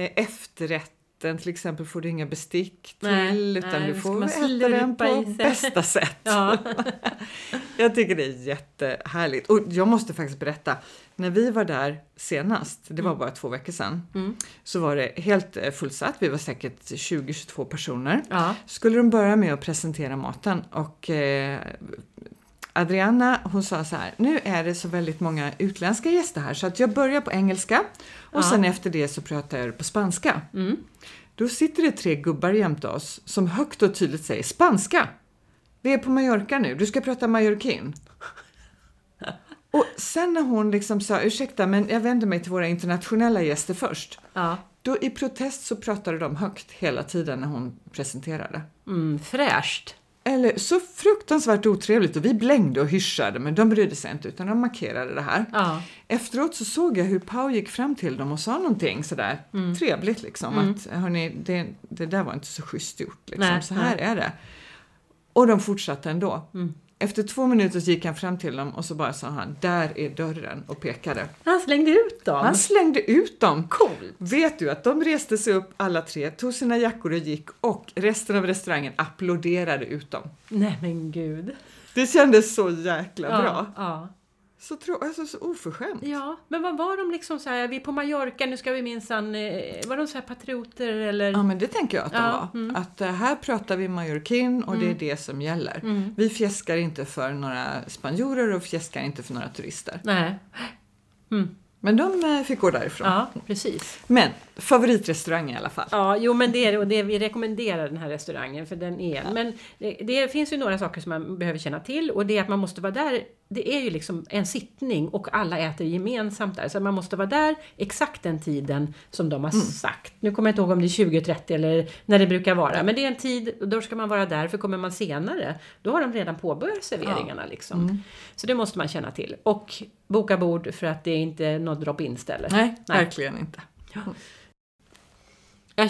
efterrätten 1.20 1.38
till 1.38 1.50
exempel 1.50 1.86
får 1.86 2.00
du 2.00 2.08
inga 2.08 2.26
bestick 2.26 2.96
till 3.00 3.08
Nej, 3.08 3.58
utan 3.58 3.70
nej, 3.82 3.92
du 3.92 4.00
får 4.00 4.24
äta 4.24 4.68
den 4.68 4.96
på 4.96 5.24
bästa 5.38 5.82
sätt. 5.82 6.16
Ja. 6.22 6.56
Jag 7.76 7.94
tycker 7.94 8.14
det 8.16 8.24
är 8.24 8.46
jättehärligt. 8.46 9.50
Och 9.50 9.60
jag 9.68 9.88
måste 9.88 10.14
faktiskt 10.14 10.38
berätta, 10.40 10.76
när 11.16 11.30
vi 11.30 11.50
var 11.50 11.64
där 11.64 12.00
senast, 12.16 12.80
det 12.88 13.02
var 13.02 13.14
bara 13.16 13.30
två 13.30 13.48
veckor 13.48 13.72
sedan, 13.72 14.02
Mm. 14.14 14.36
så 14.64 14.80
var 14.80 14.96
det 14.96 15.12
helt 15.16 15.56
eh, 15.56 15.70
fullsatt. 15.70 16.14
Vi 16.18 16.28
var 16.28 16.38
säkert 16.38 16.80
20-22 16.82 17.64
personer. 17.64 18.22
Ja. 18.30 18.54
Skulle 18.66 18.96
de 18.96 19.10
börja 19.10 19.36
med 19.36 19.52
att 19.54 19.60
presentera 19.60 20.16
maten 20.16 20.62
och 20.72 21.10
eh, 21.10 21.58
Adriana 22.80 23.40
hon 23.44 23.62
sa 23.62 23.84
så 23.84 23.96
här, 23.96 24.14
nu 24.16 24.40
är 24.44 24.64
det 24.64 24.74
så 24.74 24.88
väldigt 24.88 25.20
många 25.20 25.52
utländska 25.58 26.10
gäster 26.10 26.40
här 26.40 26.54
så 26.54 26.66
att 26.66 26.80
jag 26.80 26.90
börjar 26.92 27.20
på 27.20 27.32
engelska 27.32 27.80
och 28.20 28.38
Ja. 28.38 28.42
sen 28.50 28.64
efter 28.64 28.90
det 28.90 29.08
så 29.08 29.20
pratar 29.20 29.58
jag 29.58 29.78
på 29.78 29.84
spanska. 29.84 30.40
Mm. 30.54 30.76
Då 31.34 31.48
sitter 31.48 31.82
det 31.82 31.92
tre 31.92 32.14
gubbar 32.16 32.52
jämte 32.52 32.88
oss 32.88 33.20
som 33.24 33.46
högt 33.46 33.82
och 33.82 33.94
tydligt 33.94 34.24
säger 34.24 34.42
spanska. 34.42 35.08
Vi 35.82 35.92
är 35.92 35.98
på 35.98 36.10
Mallorca 36.10 36.58
nu, 36.58 36.74
du 36.74 36.86
ska 36.86 37.00
prata 37.00 37.28
mallorquin. 37.28 37.94
Och 39.72 39.84
sen 39.96 40.32
när 40.32 40.42
hon 40.42 40.70
liksom 40.70 41.00
sa 41.00 41.20
ursäkta 41.20 41.66
men 41.66 41.88
jag 41.88 42.00
vänder 42.00 42.26
mig 42.26 42.42
till 42.42 42.52
våra 42.52 42.68
internationella 42.68 43.42
gäster 43.42 43.74
först. 43.74 44.20
Ja. 44.32 44.56
Då 44.82 44.96
i 45.00 45.10
protest 45.10 45.66
så 45.66 45.76
pratade 45.76 46.18
de 46.18 46.36
högt 46.36 46.70
hela 46.70 47.02
tiden 47.02 47.40
när 47.40 47.46
hon 47.46 47.78
presenterade. 47.92 48.60
Mm, 48.86 49.18
fräscht. 49.18 49.94
Eller 50.24 50.58
så 50.58 50.80
fruktansvärt 50.94 51.66
otrevligt 51.66 52.16
och 52.16 52.24
vi 52.24 52.34
blängde 52.34 52.80
och 52.80 52.88
hyschade 52.88 53.38
men 53.38 53.54
de 53.54 53.68
brydde 53.68 53.96
sig 53.96 54.10
inte 54.10 54.28
utan 54.28 54.46
de 54.46 54.60
markerade 54.60 55.14
det 55.14 55.20
här. 55.20 55.44
Ja. 55.52 55.82
Efteråt 56.08 56.54
så 56.54 56.64
såg 56.64 56.98
jag 56.98 57.04
hur 57.04 57.18
Pau 57.18 57.50
gick 57.50 57.68
fram 57.68 57.94
till 57.94 58.16
dem 58.16 58.32
och 58.32 58.40
sa 58.40 58.58
någonting 58.58 59.04
sådär 59.04 59.40
Mm. 59.54 59.74
trevligt 59.74 60.22
liksom 60.22 60.58
att 60.58 60.86
hörni, 60.86 61.36
det, 61.44 61.66
det 61.80 62.06
där 62.06 62.22
var 62.22 62.34
inte 62.34 62.46
så 62.46 62.62
schysst 62.62 63.00
gjort 63.00 63.20
liksom. 63.26 63.48
Nej, 63.48 63.62
så 63.62 63.74
här 63.74 63.96
är 63.96 64.16
det. 64.16 64.32
Och 65.32 65.46
de 65.46 65.60
fortsatte 65.60 66.10
ändå. 66.10 66.48
Mm. 66.54 66.74
Efter 67.02 67.22
två 67.22 67.46
minuter 67.46 67.80
så 67.80 67.90
gick 67.90 68.04
han 68.04 68.14
fram 68.14 68.38
till 68.38 68.56
dem 68.56 68.70
och 68.74 68.84
så 68.84 68.94
bara 68.94 69.12
sa 69.12 69.26
han 69.28 69.56
där 69.60 69.98
är 69.98 70.10
dörren 70.10 70.64
och 70.66 70.80
pekade. 70.80 71.28
Han 71.44 71.60
slängde 71.60 71.90
ut 71.90 72.24
dem. 72.24 72.44
Han 72.44 72.56
slängde 72.56 73.10
ut 73.10 73.40
dem. 73.40 73.68
Coolt. 73.68 74.14
Vet 74.18 74.58
du 74.58 74.70
att 74.70 74.84
de 74.84 75.04
reste 75.04 75.38
sig 75.38 75.52
upp 75.52 75.70
alla 75.76 76.02
tre, 76.02 76.30
tog 76.30 76.54
sina 76.54 76.78
jackor 76.78 77.12
och 77.12 77.18
gick 77.18 77.48
och 77.60 77.92
resten 77.94 78.36
av 78.36 78.46
restaurangen 78.46 78.92
applåderade 78.96 79.86
ut 79.86 80.10
dem. 80.10 80.22
Nej 80.48 80.78
men 80.82 81.10
gud. 81.10 81.50
Det 81.94 82.06
kändes 82.06 82.54
så 82.54 82.70
jäkla 82.70 83.28
Ja, 83.28 83.42
bra. 83.42 83.66
Ja. 83.76 84.08
Så, 84.62 84.76
tro, 84.76 84.98
alltså, 85.02 85.26
så 85.26 85.38
oförskämt. 85.38 86.02
ja, 86.02 86.36
men 86.48 86.62
vad 86.62 86.76
var 86.76 86.96
de 86.96 87.10
liksom 87.10 87.38
så 87.38 87.50
här, 87.50 87.68
vi 87.68 87.76
är 87.76 87.80
på 87.80 87.92
Mallorca, 87.92 88.46
nu 88.46 88.56
ska 88.56 88.72
vi 88.72 88.82
minsann, 88.82 89.34
eh, 89.34 89.86
var 89.86 89.96
de 89.96 90.06
så 90.06 90.14
här 90.14 90.22
patrioter 90.22 90.88
eller? 90.88 91.30
Ja 91.32 91.42
men 91.42 91.58
det 91.58 91.66
tänker 91.66 91.96
jag 91.96 92.06
att 92.06 92.12
de 92.12 92.18
Ja, 92.18 92.48
var. 92.52 92.60
mm. 92.60 92.76
Att 92.76 93.00
eh, 93.00 93.12
här 93.12 93.36
pratar 93.36 93.76
vi 93.76 93.88
mallorquin 93.88 94.62
och 94.64 94.76
det 94.76 94.90
är 94.90 94.94
det 94.94 95.16
som 95.16 95.42
gäller. 95.42 95.80
Mm. 95.82 96.14
Vi 96.16 96.28
fjäskar 96.28 96.76
inte 96.76 97.04
för 97.04 97.32
några 97.32 97.66
spanjorer 97.86 98.54
och 98.54 98.62
fjäskar 98.62 99.02
inte 99.02 99.22
för 99.22 99.34
några 99.34 99.48
turister. 99.48 100.00
Nej. 100.04 100.34
Mm. 101.30 101.56
Men 101.80 101.96
de 101.96 102.24
eh, 102.24 102.42
fick 102.46 102.60
gå 102.60 102.70
därifrån. 102.70 103.08
Ja, 103.08 103.30
precis. 103.46 103.98
Men 104.06 104.30
favoritrestaurang 104.56 105.50
i 105.50 105.56
alla 105.56 105.70
fall. 105.70 105.88
Ja, 105.90 106.16
jo 106.16 106.34
men 106.34 106.52
det 106.52 106.64
är 106.64 106.78
och 106.78 106.86
det, 106.86 107.02
vi 107.02 107.18
rekommenderar 107.18 107.88
den 107.88 107.96
här 107.96 108.08
restaurangen 108.08 108.66
för 108.66 108.76
den 108.76 109.00
är 109.00 109.24
Men 109.32 109.52
det, 109.78 109.92
det 109.92 110.32
finns 110.32 110.52
ju 110.52 110.56
några 110.56 110.78
saker 110.78 111.00
som 111.00 111.10
man 111.10 111.38
behöver 111.38 111.58
känna 111.58 111.80
till 111.80 112.10
och 112.10 112.26
det 112.26 112.38
är 112.38 112.42
att 112.42 112.48
man 112.48 112.58
måste 112.58 112.80
vara 112.80 112.92
där. 112.92 113.22
Det 113.52 113.74
är 113.76 113.80
ju 113.80 113.90
liksom 113.90 114.26
en 114.30 114.46
sittning 114.46 115.08
och 115.08 115.34
alla 115.34 115.58
äter 115.58 115.86
gemensamt 115.86 116.56
där 116.56 116.68
så 116.68 116.80
man 116.80 116.94
måste 116.94 117.16
vara 117.16 117.26
där 117.28 117.54
exakt 117.76 118.22
den 118.22 118.40
tiden 118.40 118.94
som 119.10 119.28
de 119.28 119.44
har 119.44 119.50
sagt. 119.50 120.12
Nu 120.20 120.32
kommer 120.32 120.48
jag 120.48 120.52
inte 120.52 120.62
ihåg 120.62 120.70
om 120.70 120.80
det 120.80 120.86
är 120.86 120.88
20.30 120.88 121.54
eller 121.54 121.90
när 122.06 122.18
det 122.18 122.26
brukar 122.26 122.54
vara 122.54 122.82
men 122.82 122.94
det 122.94 123.04
är 123.04 123.08
en 123.08 123.16
tid 123.16 123.54
och 123.60 123.68
då 123.68 123.80
ska 123.80 123.96
man 123.96 124.08
vara 124.08 124.26
där 124.26 124.48
för 124.48 124.58
kommer 124.58 124.78
man 124.78 124.92
senare 124.92 125.54
då 125.82 125.92
har 125.92 126.00
de 126.00 126.12
redan 126.12 126.38
påbörjat 126.38 126.84
serveringarna 126.84 127.46
liksom. 127.46 128.02
Så 128.36 128.46
det 128.46 128.54
måste 128.54 128.78
man 128.78 128.88
känna 128.88 129.10
till 129.10 129.36
och 129.42 129.82
boka 130.06 130.36
bord 130.36 130.74
för 130.74 130.86
att 130.86 131.04
det 131.04 131.10
är 131.10 131.18
inte 131.18 131.58
något 131.58 131.80
drop-in 131.80 132.16
ställe. 132.16 132.48
Nej, 132.50 132.76
verkligen 132.88 133.38
inte. 133.38 133.60
Ja, 133.92 134.00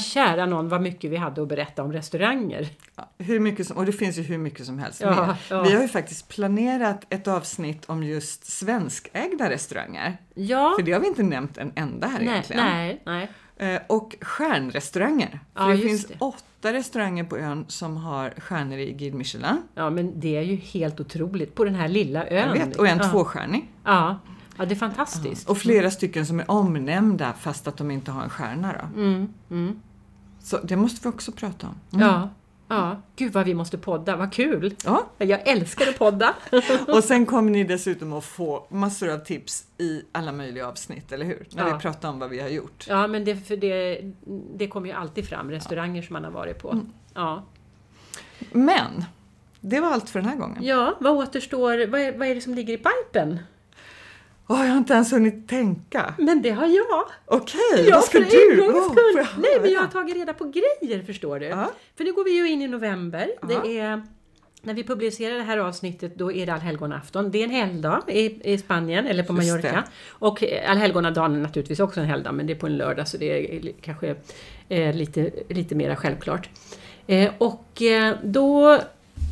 kära 0.00 0.46
någon 0.46 0.68
vad 0.68 0.82
mycket 0.82 1.10
vi 1.10 1.16
hade 1.16 1.42
att 1.42 1.48
berätta 1.48 1.82
om 1.82 1.92
restauranger. 1.92 2.68
Ja, 2.96 3.10
hur 3.18 3.40
mycket 3.40 3.66
som, 3.66 3.76
och 3.76 3.86
det 3.86 3.92
finns 3.92 4.18
ju 4.18 4.22
hur 4.22 4.38
mycket 4.38 4.66
som 4.66 4.78
helst 4.78 5.00
Ja, 5.00 5.36
ja. 5.50 5.62
Vi 5.62 5.74
har 5.74 5.82
ju 5.82 5.88
faktiskt 5.88 6.28
planerat 6.28 7.06
ett 7.08 7.28
avsnitt 7.28 7.84
om 7.86 8.02
just 8.02 8.44
svenskägda 8.52 9.50
restauranger. 9.50 10.16
Ja, 10.34 10.74
För 10.78 10.82
det 10.86 10.92
har 10.92 11.00
vi 11.00 11.06
inte 11.06 11.22
nämnt 11.22 11.58
en 11.58 11.72
enda 11.74 12.06
här 12.06 12.18
nej, 12.18 12.28
egentligen. 12.28 12.64
nej, 12.64 13.02
nej. 13.06 13.30
Eh, 13.74 13.80
Och 13.86 14.16
stjärnrestauranger. 14.20 15.40
Ja, 15.54 15.60
För 15.60 15.68
det 15.68 15.74
just 15.74 15.86
finns 15.88 16.06
det. 16.06 16.14
åtta 16.24 16.72
restauranger 16.72 17.24
på 17.24 17.36
ön 17.38 17.64
som 17.68 17.96
har 17.96 18.30
stjärnor 18.30 18.78
i 18.78 18.92
Guide 18.92 19.14
Michelin. 19.14 19.62
Ja, 19.74 19.90
men 19.90 20.20
det 20.20 20.36
är 20.36 20.42
ju 20.42 20.56
helt 20.56 21.00
otroligt 21.00 21.54
på 21.54 21.64
den 21.64 21.74
här 21.74 21.88
lilla 21.88 22.26
ön. 22.26 22.48
Jag 22.58 22.66
vet, 22.66 22.76
och 22.76 22.86
en 22.88 22.98
ja. 22.98 23.10
tvåstjärnig. 23.10 23.68
Ja, 23.84 24.18
ja 24.60 24.66
det 24.66 24.74
är 24.74 24.76
fantastiskt. 24.76 25.48
Och 25.48 25.58
flera 25.58 25.90
stycken 25.90 26.26
som 26.26 26.40
är 26.40 26.50
omnämnda 26.50 27.32
fast 27.32 27.68
att 27.68 27.76
de 27.76 27.90
inte 27.90 28.10
har 28.10 28.22
en 28.22 28.30
stjärna. 28.30 28.72
Då. 28.72 29.00
Mm, 29.00 29.28
mm. 29.50 29.80
Så 30.42 30.58
det 30.58 30.76
måste 30.76 31.08
vi 31.08 31.14
också 31.14 31.32
prata 31.32 31.66
om. 31.66 31.74
Mm. 32.00 32.06
Ja, 32.08 32.28
ja. 32.68 33.00
Gud 33.16 33.32
vad 33.32 33.46
vi 33.46 33.54
måste 33.54 33.78
podda, 33.78 34.16
vad 34.16 34.32
kul! 34.32 34.74
Ja. 34.84 35.06
Jag 35.18 35.48
älskar 35.48 35.88
att 35.88 35.98
podda. 35.98 36.34
Och 36.88 37.04
sen 37.04 37.26
kommer 37.26 37.50
ni 37.50 37.64
dessutom 37.64 38.12
att 38.12 38.24
få 38.24 38.66
massor 38.70 39.08
av 39.10 39.18
tips 39.18 39.64
i 39.78 40.02
alla 40.12 40.32
möjliga 40.32 40.68
avsnitt, 40.68 41.12
eller 41.12 41.26
hur? 41.26 41.46
När 41.50 41.68
Ja. 41.68 41.74
vi 41.74 41.80
pratar 41.82 42.08
om 42.08 42.18
vad 42.18 42.30
vi 42.30 42.40
har 42.40 42.48
gjort. 42.48 42.86
Ja, 42.88 43.06
men 43.06 43.24
det, 43.24 43.36
för 43.36 43.56
det, 43.56 44.00
det 44.56 44.68
kommer 44.68 44.86
ju 44.88 44.92
alltid 44.94 45.28
fram, 45.28 45.50
restauranger 45.50 46.02
som 46.02 46.12
man 46.12 46.24
har 46.24 46.30
varit 46.30 46.58
på. 46.62 46.70
Mm. 46.72 46.86
Ja. 47.14 47.44
Men, 48.52 49.04
det 49.60 49.80
var 49.80 49.88
allt 49.92 50.10
för 50.10 50.20
den 50.20 50.28
här 50.28 50.36
gången. 50.36 50.62
ja, 50.64 50.96
vad 51.00 51.12
återstår? 51.12 51.86
Vad 51.86 52.00
är, 52.00 52.18
vad 52.18 52.28
är 52.28 52.34
det 52.34 52.40
som 52.40 52.54
ligger 52.54 52.74
i 52.74 52.78
pipen? 52.78 53.38
Åh, 54.50 54.60
jag 54.64 54.70
har 54.70 54.78
inte 54.78 54.92
ens 54.94 55.12
hunnit 55.12 55.48
tänka. 55.48 56.14
Men 56.18 56.42
det 56.42 56.50
har 56.50 56.66
jag! 56.66 57.04
Okej, 57.26 57.86
Ja, 57.88 57.94
vad 57.96 58.04
ska 58.04 58.18
du? 58.18 58.56
gångs 58.56 58.74
Åh, 58.76 58.92
skull. 58.92 59.12
jag 59.16 59.26
Nej, 59.38 59.60
men 59.60 59.72
jag 59.72 59.80
har 59.80 59.86
tagit 59.88 60.16
reda 60.16 60.32
på 60.32 60.44
grejer 60.44 61.02
förstår 61.02 61.38
du. 61.38 61.46
Ja. 61.46 61.70
För 61.96 62.04
nu 62.04 62.12
går 62.12 62.24
vi 62.24 62.30
ju 62.30 62.50
in 62.50 62.62
i 62.62 62.68
november. 62.68 63.30
Ja. 63.40 63.48
Det 63.48 63.78
är, 63.78 64.02
när 64.62 64.74
vi 64.74 64.84
publicerar 64.84 65.34
det 65.34 65.42
här 65.42 65.58
avsnittet 65.58 66.14
då 66.14 66.32
är 66.32 66.46
det 66.46 66.52
allhelgonafton. 66.52 67.30
Det 67.30 67.38
är 67.40 67.44
en 67.44 67.50
helgdag 67.50 68.02
i, 68.08 68.52
i 68.52 68.58
Spanien 68.58 69.06
eller 69.06 69.22
på 69.22 69.32
Mallorca. 69.32 69.84
Och 70.08 70.42
eh, 70.42 70.70
allhelgonadagen 70.70 71.34
är 71.34 71.40
naturligtvis 71.40 71.80
också 71.80 72.00
en 72.00 72.06
helgdag 72.06 72.32
men 72.32 72.46
det 72.46 72.52
är 72.52 72.58
på 72.58 72.66
en 72.66 72.76
lördag 72.76 73.08
så 73.08 73.16
det 73.16 73.56
är 73.56 73.72
kanske 73.80 74.14
eh, 74.68 74.94
lite, 74.94 75.30
lite 75.48 75.74
mera 75.74 75.96
självklart. 75.96 76.48
Eh, 77.06 77.30
och 77.38 77.82
eh, 77.82 78.14
då 78.22 78.78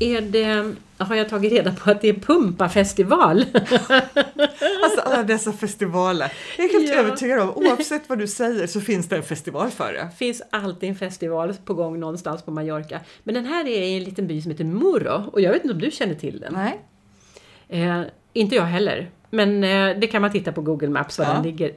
är 0.01 0.21
det, 0.21 0.75
har 0.99 1.15
jag 1.17 1.29
tagit 1.29 1.53
reda 1.53 1.73
på 1.75 1.91
att 1.91 2.01
det 2.01 2.09
är 2.09 2.13
Pumpafestival. 2.15 3.45
Alltså 4.85 5.01
alla 5.01 5.23
dessa 5.23 5.53
festivaler. 5.53 6.33
Jag 6.59 6.67
är 6.67 6.73
helt 6.73 6.89
Ja. 6.89 6.95
övertygad 6.95 7.41
om, 7.41 7.51
oavsett 7.55 8.09
vad 8.09 8.19
du 8.19 8.27
säger 8.27 8.67
så 8.67 8.81
finns 8.81 9.09
det 9.09 9.17
en 9.17 9.23
festival 9.23 9.71
för 9.71 9.93
det. 9.93 10.09
finns 10.19 10.43
alltid 10.51 10.89
en 10.89 10.95
festival 10.97 11.55
på 11.65 11.75
gång 11.75 12.01
någonstans 12.01 12.43
på 12.43 12.51
Mallorca. 12.51 13.01
Men 13.23 13.35
den 13.35 13.45
här 13.47 13.67
är 13.67 13.83
i 13.83 13.97
en 13.97 14.05
liten 14.05 14.27
by 14.27 14.43
som 14.43 14.51
heter 14.51 14.65
Muro 14.65 15.31
och 15.33 15.41
jag 15.41 15.53
vet 15.53 15.65
inte 15.65 15.75
om 15.75 15.81
du 15.81 15.91
känner 15.91 16.15
till 16.15 16.41
den? 16.41 16.53
Nej. 16.55 16.81
Eh, 17.69 18.03
inte 18.33 18.57
jag 18.57 18.63
heller. 18.63 19.11
Men 19.31 19.65
eh, 19.65 19.99
det 19.99 20.07
kan 20.07 20.23
man 20.23 20.33
titta 20.33 20.53
på 20.53 20.61
Google 20.63 20.89
Maps 20.89 21.19
var 21.19 21.27
Ja. 21.27 21.33
den 21.33 21.43
ligger. 21.43 21.73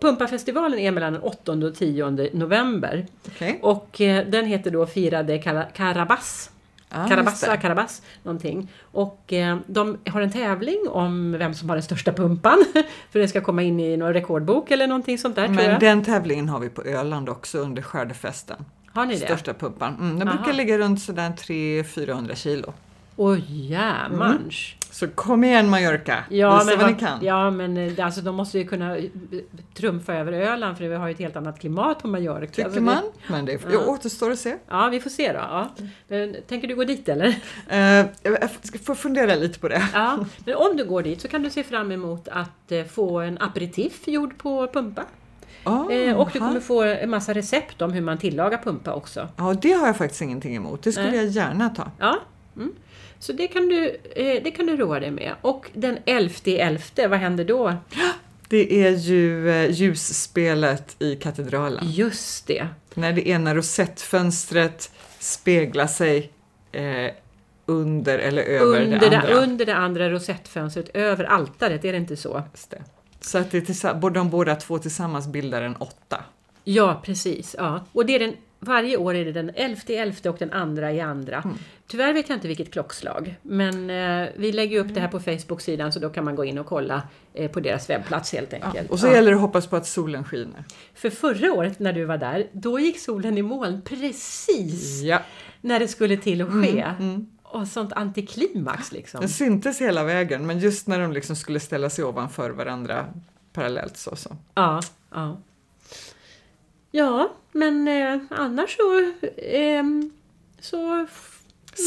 Pumpafestivalen 0.00 0.78
är 0.78 0.90
mellan 0.90 1.12
den 1.12 1.22
8 1.22 1.52
och 1.52 1.74
10 1.74 2.10
november. 2.32 3.06
Okej. 3.28 3.58
Och 3.62 4.00
eh, 4.00 4.26
den 4.26 4.46
heter 4.46 4.70
då 4.70 4.86
Firade 4.86 5.36
Cala- 5.38 5.72
Carabas. 5.74 6.50
Det. 6.90 7.56
Carabas, 7.56 8.02
någonting. 8.22 8.72
Och 8.82 9.32
eh, 9.32 9.58
de 9.66 9.98
har 10.06 10.20
en 10.20 10.32
tävling 10.32 10.86
om 10.88 11.32
vem 11.32 11.54
som 11.54 11.68
har 11.68 11.76
den 11.76 11.82
största 11.82 12.12
pumpan. 12.12 12.64
För 13.10 13.18
det 13.18 13.28
ska 13.28 13.40
komma 13.40 13.62
in 13.62 13.80
i 13.80 13.96
någon 13.96 14.12
rekordbok 14.12 14.70
eller 14.70 14.86
någonting 14.86 15.18
sånt 15.18 15.36
där 15.36 15.48
Men 15.48 15.80
den 15.80 16.04
tävlingen 16.04 16.48
har 16.48 16.60
vi 16.60 16.68
på 16.68 16.82
Öland 16.82 17.28
också 17.28 17.58
under 17.58 17.82
skördefesten. 17.82 18.64
Har 18.92 19.06
ni 19.06 19.14
det? 19.14 19.24
Största 19.24 19.54
pumpan. 19.54 19.96
Mm, 20.00 20.18
den 20.18 20.28
Aha. 20.28 20.36
brukar 20.36 20.52
ligga 20.52 20.78
runt 20.78 21.02
sådär 21.02 21.30
300-400 21.30 22.34
kilo. 22.34 22.72
Oj 23.16 23.44
jämans. 23.48 24.74
Så 24.90 25.08
kom 25.08 25.44
igen 25.44 25.68
Mallorca, 25.70 26.24
Ja, 26.30 26.54
visa 26.58 26.70
men, 26.70 26.78
vad 26.78 26.92
ni 26.92 26.98
kan. 26.98 27.18
ja, 27.24 27.50
men 27.50 27.76
eh, 27.76 28.04
alltså, 28.06 28.20
de 28.20 28.34
måste 28.36 28.58
ju 28.58 28.66
kunna 28.66 28.96
eh, 28.96 29.04
trumfa 29.74 30.14
över 30.14 30.32
Öland 30.32 30.78
för 30.78 30.88
vi 30.88 30.94
har 30.94 31.06
ju 31.08 31.12
ett 31.12 31.18
helt 31.18 31.36
annat 31.36 31.58
klimat 31.60 32.02
på 32.02 32.08
Mallorca. 32.08 32.46
Tycker 32.46 32.64
Alltså, 32.64 32.80
man, 32.80 33.02
Vi, 33.26 33.32
men 33.32 33.44
det 33.44 33.58
Ja. 33.72 33.78
återstår 33.86 34.30
att 34.30 34.38
se. 34.38 34.56
ja, 34.68 34.88
vi 34.88 35.00
får 35.00 35.10
se 35.10 35.32
då. 35.32 35.38
Ja. 35.38 35.68
Men, 36.08 36.36
tänker 36.48 36.68
du 36.68 36.74
gå 36.76 36.84
dit 36.84 37.08
eller? 37.08 37.28
Eh, 37.68 38.06
jag 38.22 38.50
ska 38.62 38.78
få 38.78 38.94
fundera 38.94 39.34
lite 39.34 39.58
på 39.58 39.68
det. 39.68 39.82
Ja, 39.94 40.18
men 40.44 40.54
om 40.54 40.76
du 40.76 40.84
går 40.84 41.02
dit 41.02 41.20
så 41.20 41.28
kan 41.28 41.42
du 41.42 41.50
se 41.50 41.62
fram 41.64 41.92
emot 41.92 42.28
att 42.28 42.72
få 42.90 43.20
en 43.20 43.38
aperitif 43.40 44.08
gjord 44.08 44.38
på 44.38 44.66
pumpa. 44.72 45.02
Oh, 45.64 45.92
Eh, 45.94 46.16
och 46.16 46.30
du 46.32 46.38
kommer 46.38 46.60
få 46.60 46.82
en 46.82 47.10
massa 47.10 47.32
recept 47.34 47.82
om 47.82 47.92
hur 47.92 48.00
man 48.00 48.18
tillagar 48.18 48.58
pumpa 48.58 48.92
också. 48.94 49.28
Ja, 49.36 49.54
det 49.62 49.72
har 49.72 49.86
jag 49.86 49.96
faktiskt 49.96 50.22
ingenting 50.22 50.56
emot. 50.56 50.82
Det 50.82 50.92
skulle 50.92 51.10
Nej. 51.10 51.16
jag 51.16 51.26
gärna 51.26 51.68
ta. 51.68 51.90
Ja. 51.98 52.16
Mm. 52.56 52.72
Så 53.20 53.32
det 53.32 53.46
kan, 53.48 53.68
du, 53.68 54.00
eh, 54.16 54.42
det 54.44 54.50
kan 54.50 54.66
du 54.66 54.76
roa 54.76 55.00
dig 55.00 55.10
med. 55.10 55.34
Och 55.40 55.70
den 55.74 55.98
11.11, 56.06 57.08
vad 57.08 57.18
händer 57.18 57.44
då? 57.44 57.74
Det 58.48 58.84
är 58.86 58.90
ju 58.90 59.50
eh, 59.50 59.70
ljusspelet 59.70 60.96
i 60.98 61.16
katedralen. 61.16 61.84
Just 61.90 62.46
det. 62.46 62.66
När 62.94 63.12
det 63.12 63.28
ena 63.28 63.54
rosettfönstret 63.54 64.90
speglar 65.18 65.86
sig 65.86 66.30
eh, 66.72 67.10
under 67.66 68.18
eller 68.18 68.42
över 68.42 68.80
Under 68.82 68.98
det 68.98 69.08
det, 69.10 69.18
andra. 69.18 69.34
under 69.34 69.66
det 69.66 69.74
andra 69.74 70.10
rosettfönstret, 70.10 70.90
över 70.94 71.24
altaret, 71.24 71.84
är 71.84 71.92
det 71.92 71.98
inte 71.98 72.16
så? 72.16 72.42
Just 72.52 72.70
det. 72.70 72.82
Så 73.20 73.38
att 73.38 73.50
det 73.50 73.94
både 74.00 74.18
de 74.20 74.30
båda 74.30 74.56
två 74.56 74.78
tillsammans 74.78 75.28
bildar 75.28 75.62
en 75.62 75.76
åtta. 75.76 76.24
Ja, 76.64 77.00
precis. 77.04 77.56
Ja. 77.58 77.84
Och 77.92 78.06
det 78.06 78.14
är 78.14 78.18
den, 78.18 78.34
varje 78.60 78.96
år 78.96 79.14
är 79.14 79.24
det 79.24 79.32
den 79.32 79.50
11 79.54 79.80
i 79.86 79.94
11 79.96 80.30
och 80.30 80.36
den 80.38 80.52
andra 80.52 80.92
i 80.92 81.00
andra. 81.00 81.36
Mm. 81.44 81.56
Tyvärr 81.86 82.12
vet 82.12 82.28
jag 82.28 82.36
inte 82.36 82.48
vilket 82.48 82.72
klockslag, 82.72 83.34
men 83.42 83.90
eh, 83.90 84.28
vi 84.36 84.52
lägger 84.52 84.80
upp 84.80 84.94
det 84.94 85.00
här 85.00 85.08
på 85.08 85.20
Facebook-sidan 85.20 85.92
så 85.92 85.98
då 85.98 86.10
kan 86.10 86.24
man 86.24 86.34
gå 86.36 86.44
in 86.44 86.58
och 86.58 86.66
kolla 86.66 87.02
eh, 87.34 87.50
på 87.50 87.60
deras 87.60 87.90
webbplats 87.90 88.32
helt 88.32 88.52
Ja. 88.52 88.58
enkelt. 88.66 88.90
Och 88.90 89.00
så 89.00 89.06
Ja. 89.06 89.12
gäller 89.12 89.30
det 89.30 89.34
att 89.36 89.40
hoppas 89.42 89.66
på 89.66 89.76
att 89.76 89.86
solen 89.86 90.24
skiner. 90.24 90.64
För 90.94 91.10
förra 91.10 91.52
året 91.52 91.78
när 91.78 91.92
du 91.92 92.04
var 92.04 92.18
där, 92.18 92.46
då 92.52 92.78
gick 92.80 92.98
solen 93.00 93.38
i 93.38 93.42
moln 93.42 93.82
precis 93.82 95.02
Ja, 95.02 95.22
när 95.60 95.78
det 95.80 95.88
skulle 95.88 96.16
till 96.16 96.42
att 96.42 96.48
ske. 96.52 96.80
mm. 96.98 97.26
Och 97.42 97.66
sånt 97.68 97.92
antiklimax 97.92 98.92
liksom. 98.92 99.20
den 99.20 99.28
syntes 99.28 99.80
hela 99.80 100.04
vägen 100.04 100.46
men 100.46 100.58
just 100.58 100.86
när 100.86 101.00
de 101.00 101.12
liksom 101.12 101.36
skulle 101.36 101.60
ställa 101.60 101.90
sig 101.90 102.04
ovanför 102.04 102.50
varandra 102.50 103.06
parallellt 103.52 103.96
så. 103.96 104.16
så. 104.16 104.36
Ja, 104.54 104.80
ja. 105.14 105.40
Ja, 106.90 107.32
men 107.52 107.88
eh, 107.88 108.18
annars 108.30 108.76
så... 108.76 109.12
ehm, 109.42 110.10
så 110.60 111.06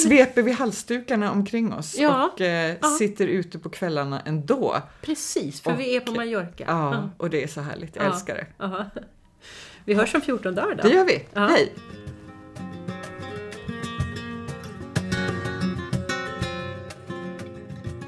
Sveper 0.03 0.41
vi 0.41 0.51
halsdukarna 0.51 1.31
omkring 1.31 1.73
oss 1.73 1.95
Ja, 1.97 2.29
och 2.33 2.41
eh, 2.41 2.75
ja. 2.81 2.87
sitter 2.87 3.27
ute 3.27 3.59
på 3.59 3.69
kvällarna 3.69 4.19
ändå. 4.25 4.81
precis, 5.01 5.61
för 5.61 5.73
vi 5.73 5.95
är 5.95 5.99
på 5.99 6.11
Och- 6.11 6.17
Mallorca. 6.17 6.63
Ja, 6.67 7.09
och 7.17 7.29
det 7.29 7.43
är 7.43 7.47
så 7.47 7.61
härligt. 7.61 7.95
Jag 7.95 8.05
Ja. 8.05 8.09
älskar 8.13 8.35
det. 8.35 8.45
Vi 9.85 9.93
hörs 9.93 10.15
om 10.15 10.21
14 10.21 10.55
dagar 10.55 10.75
då. 10.75 10.83
Det 10.87 10.93
gör 10.95 11.05
vi. 11.05 11.25
Hej! 11.35 11.73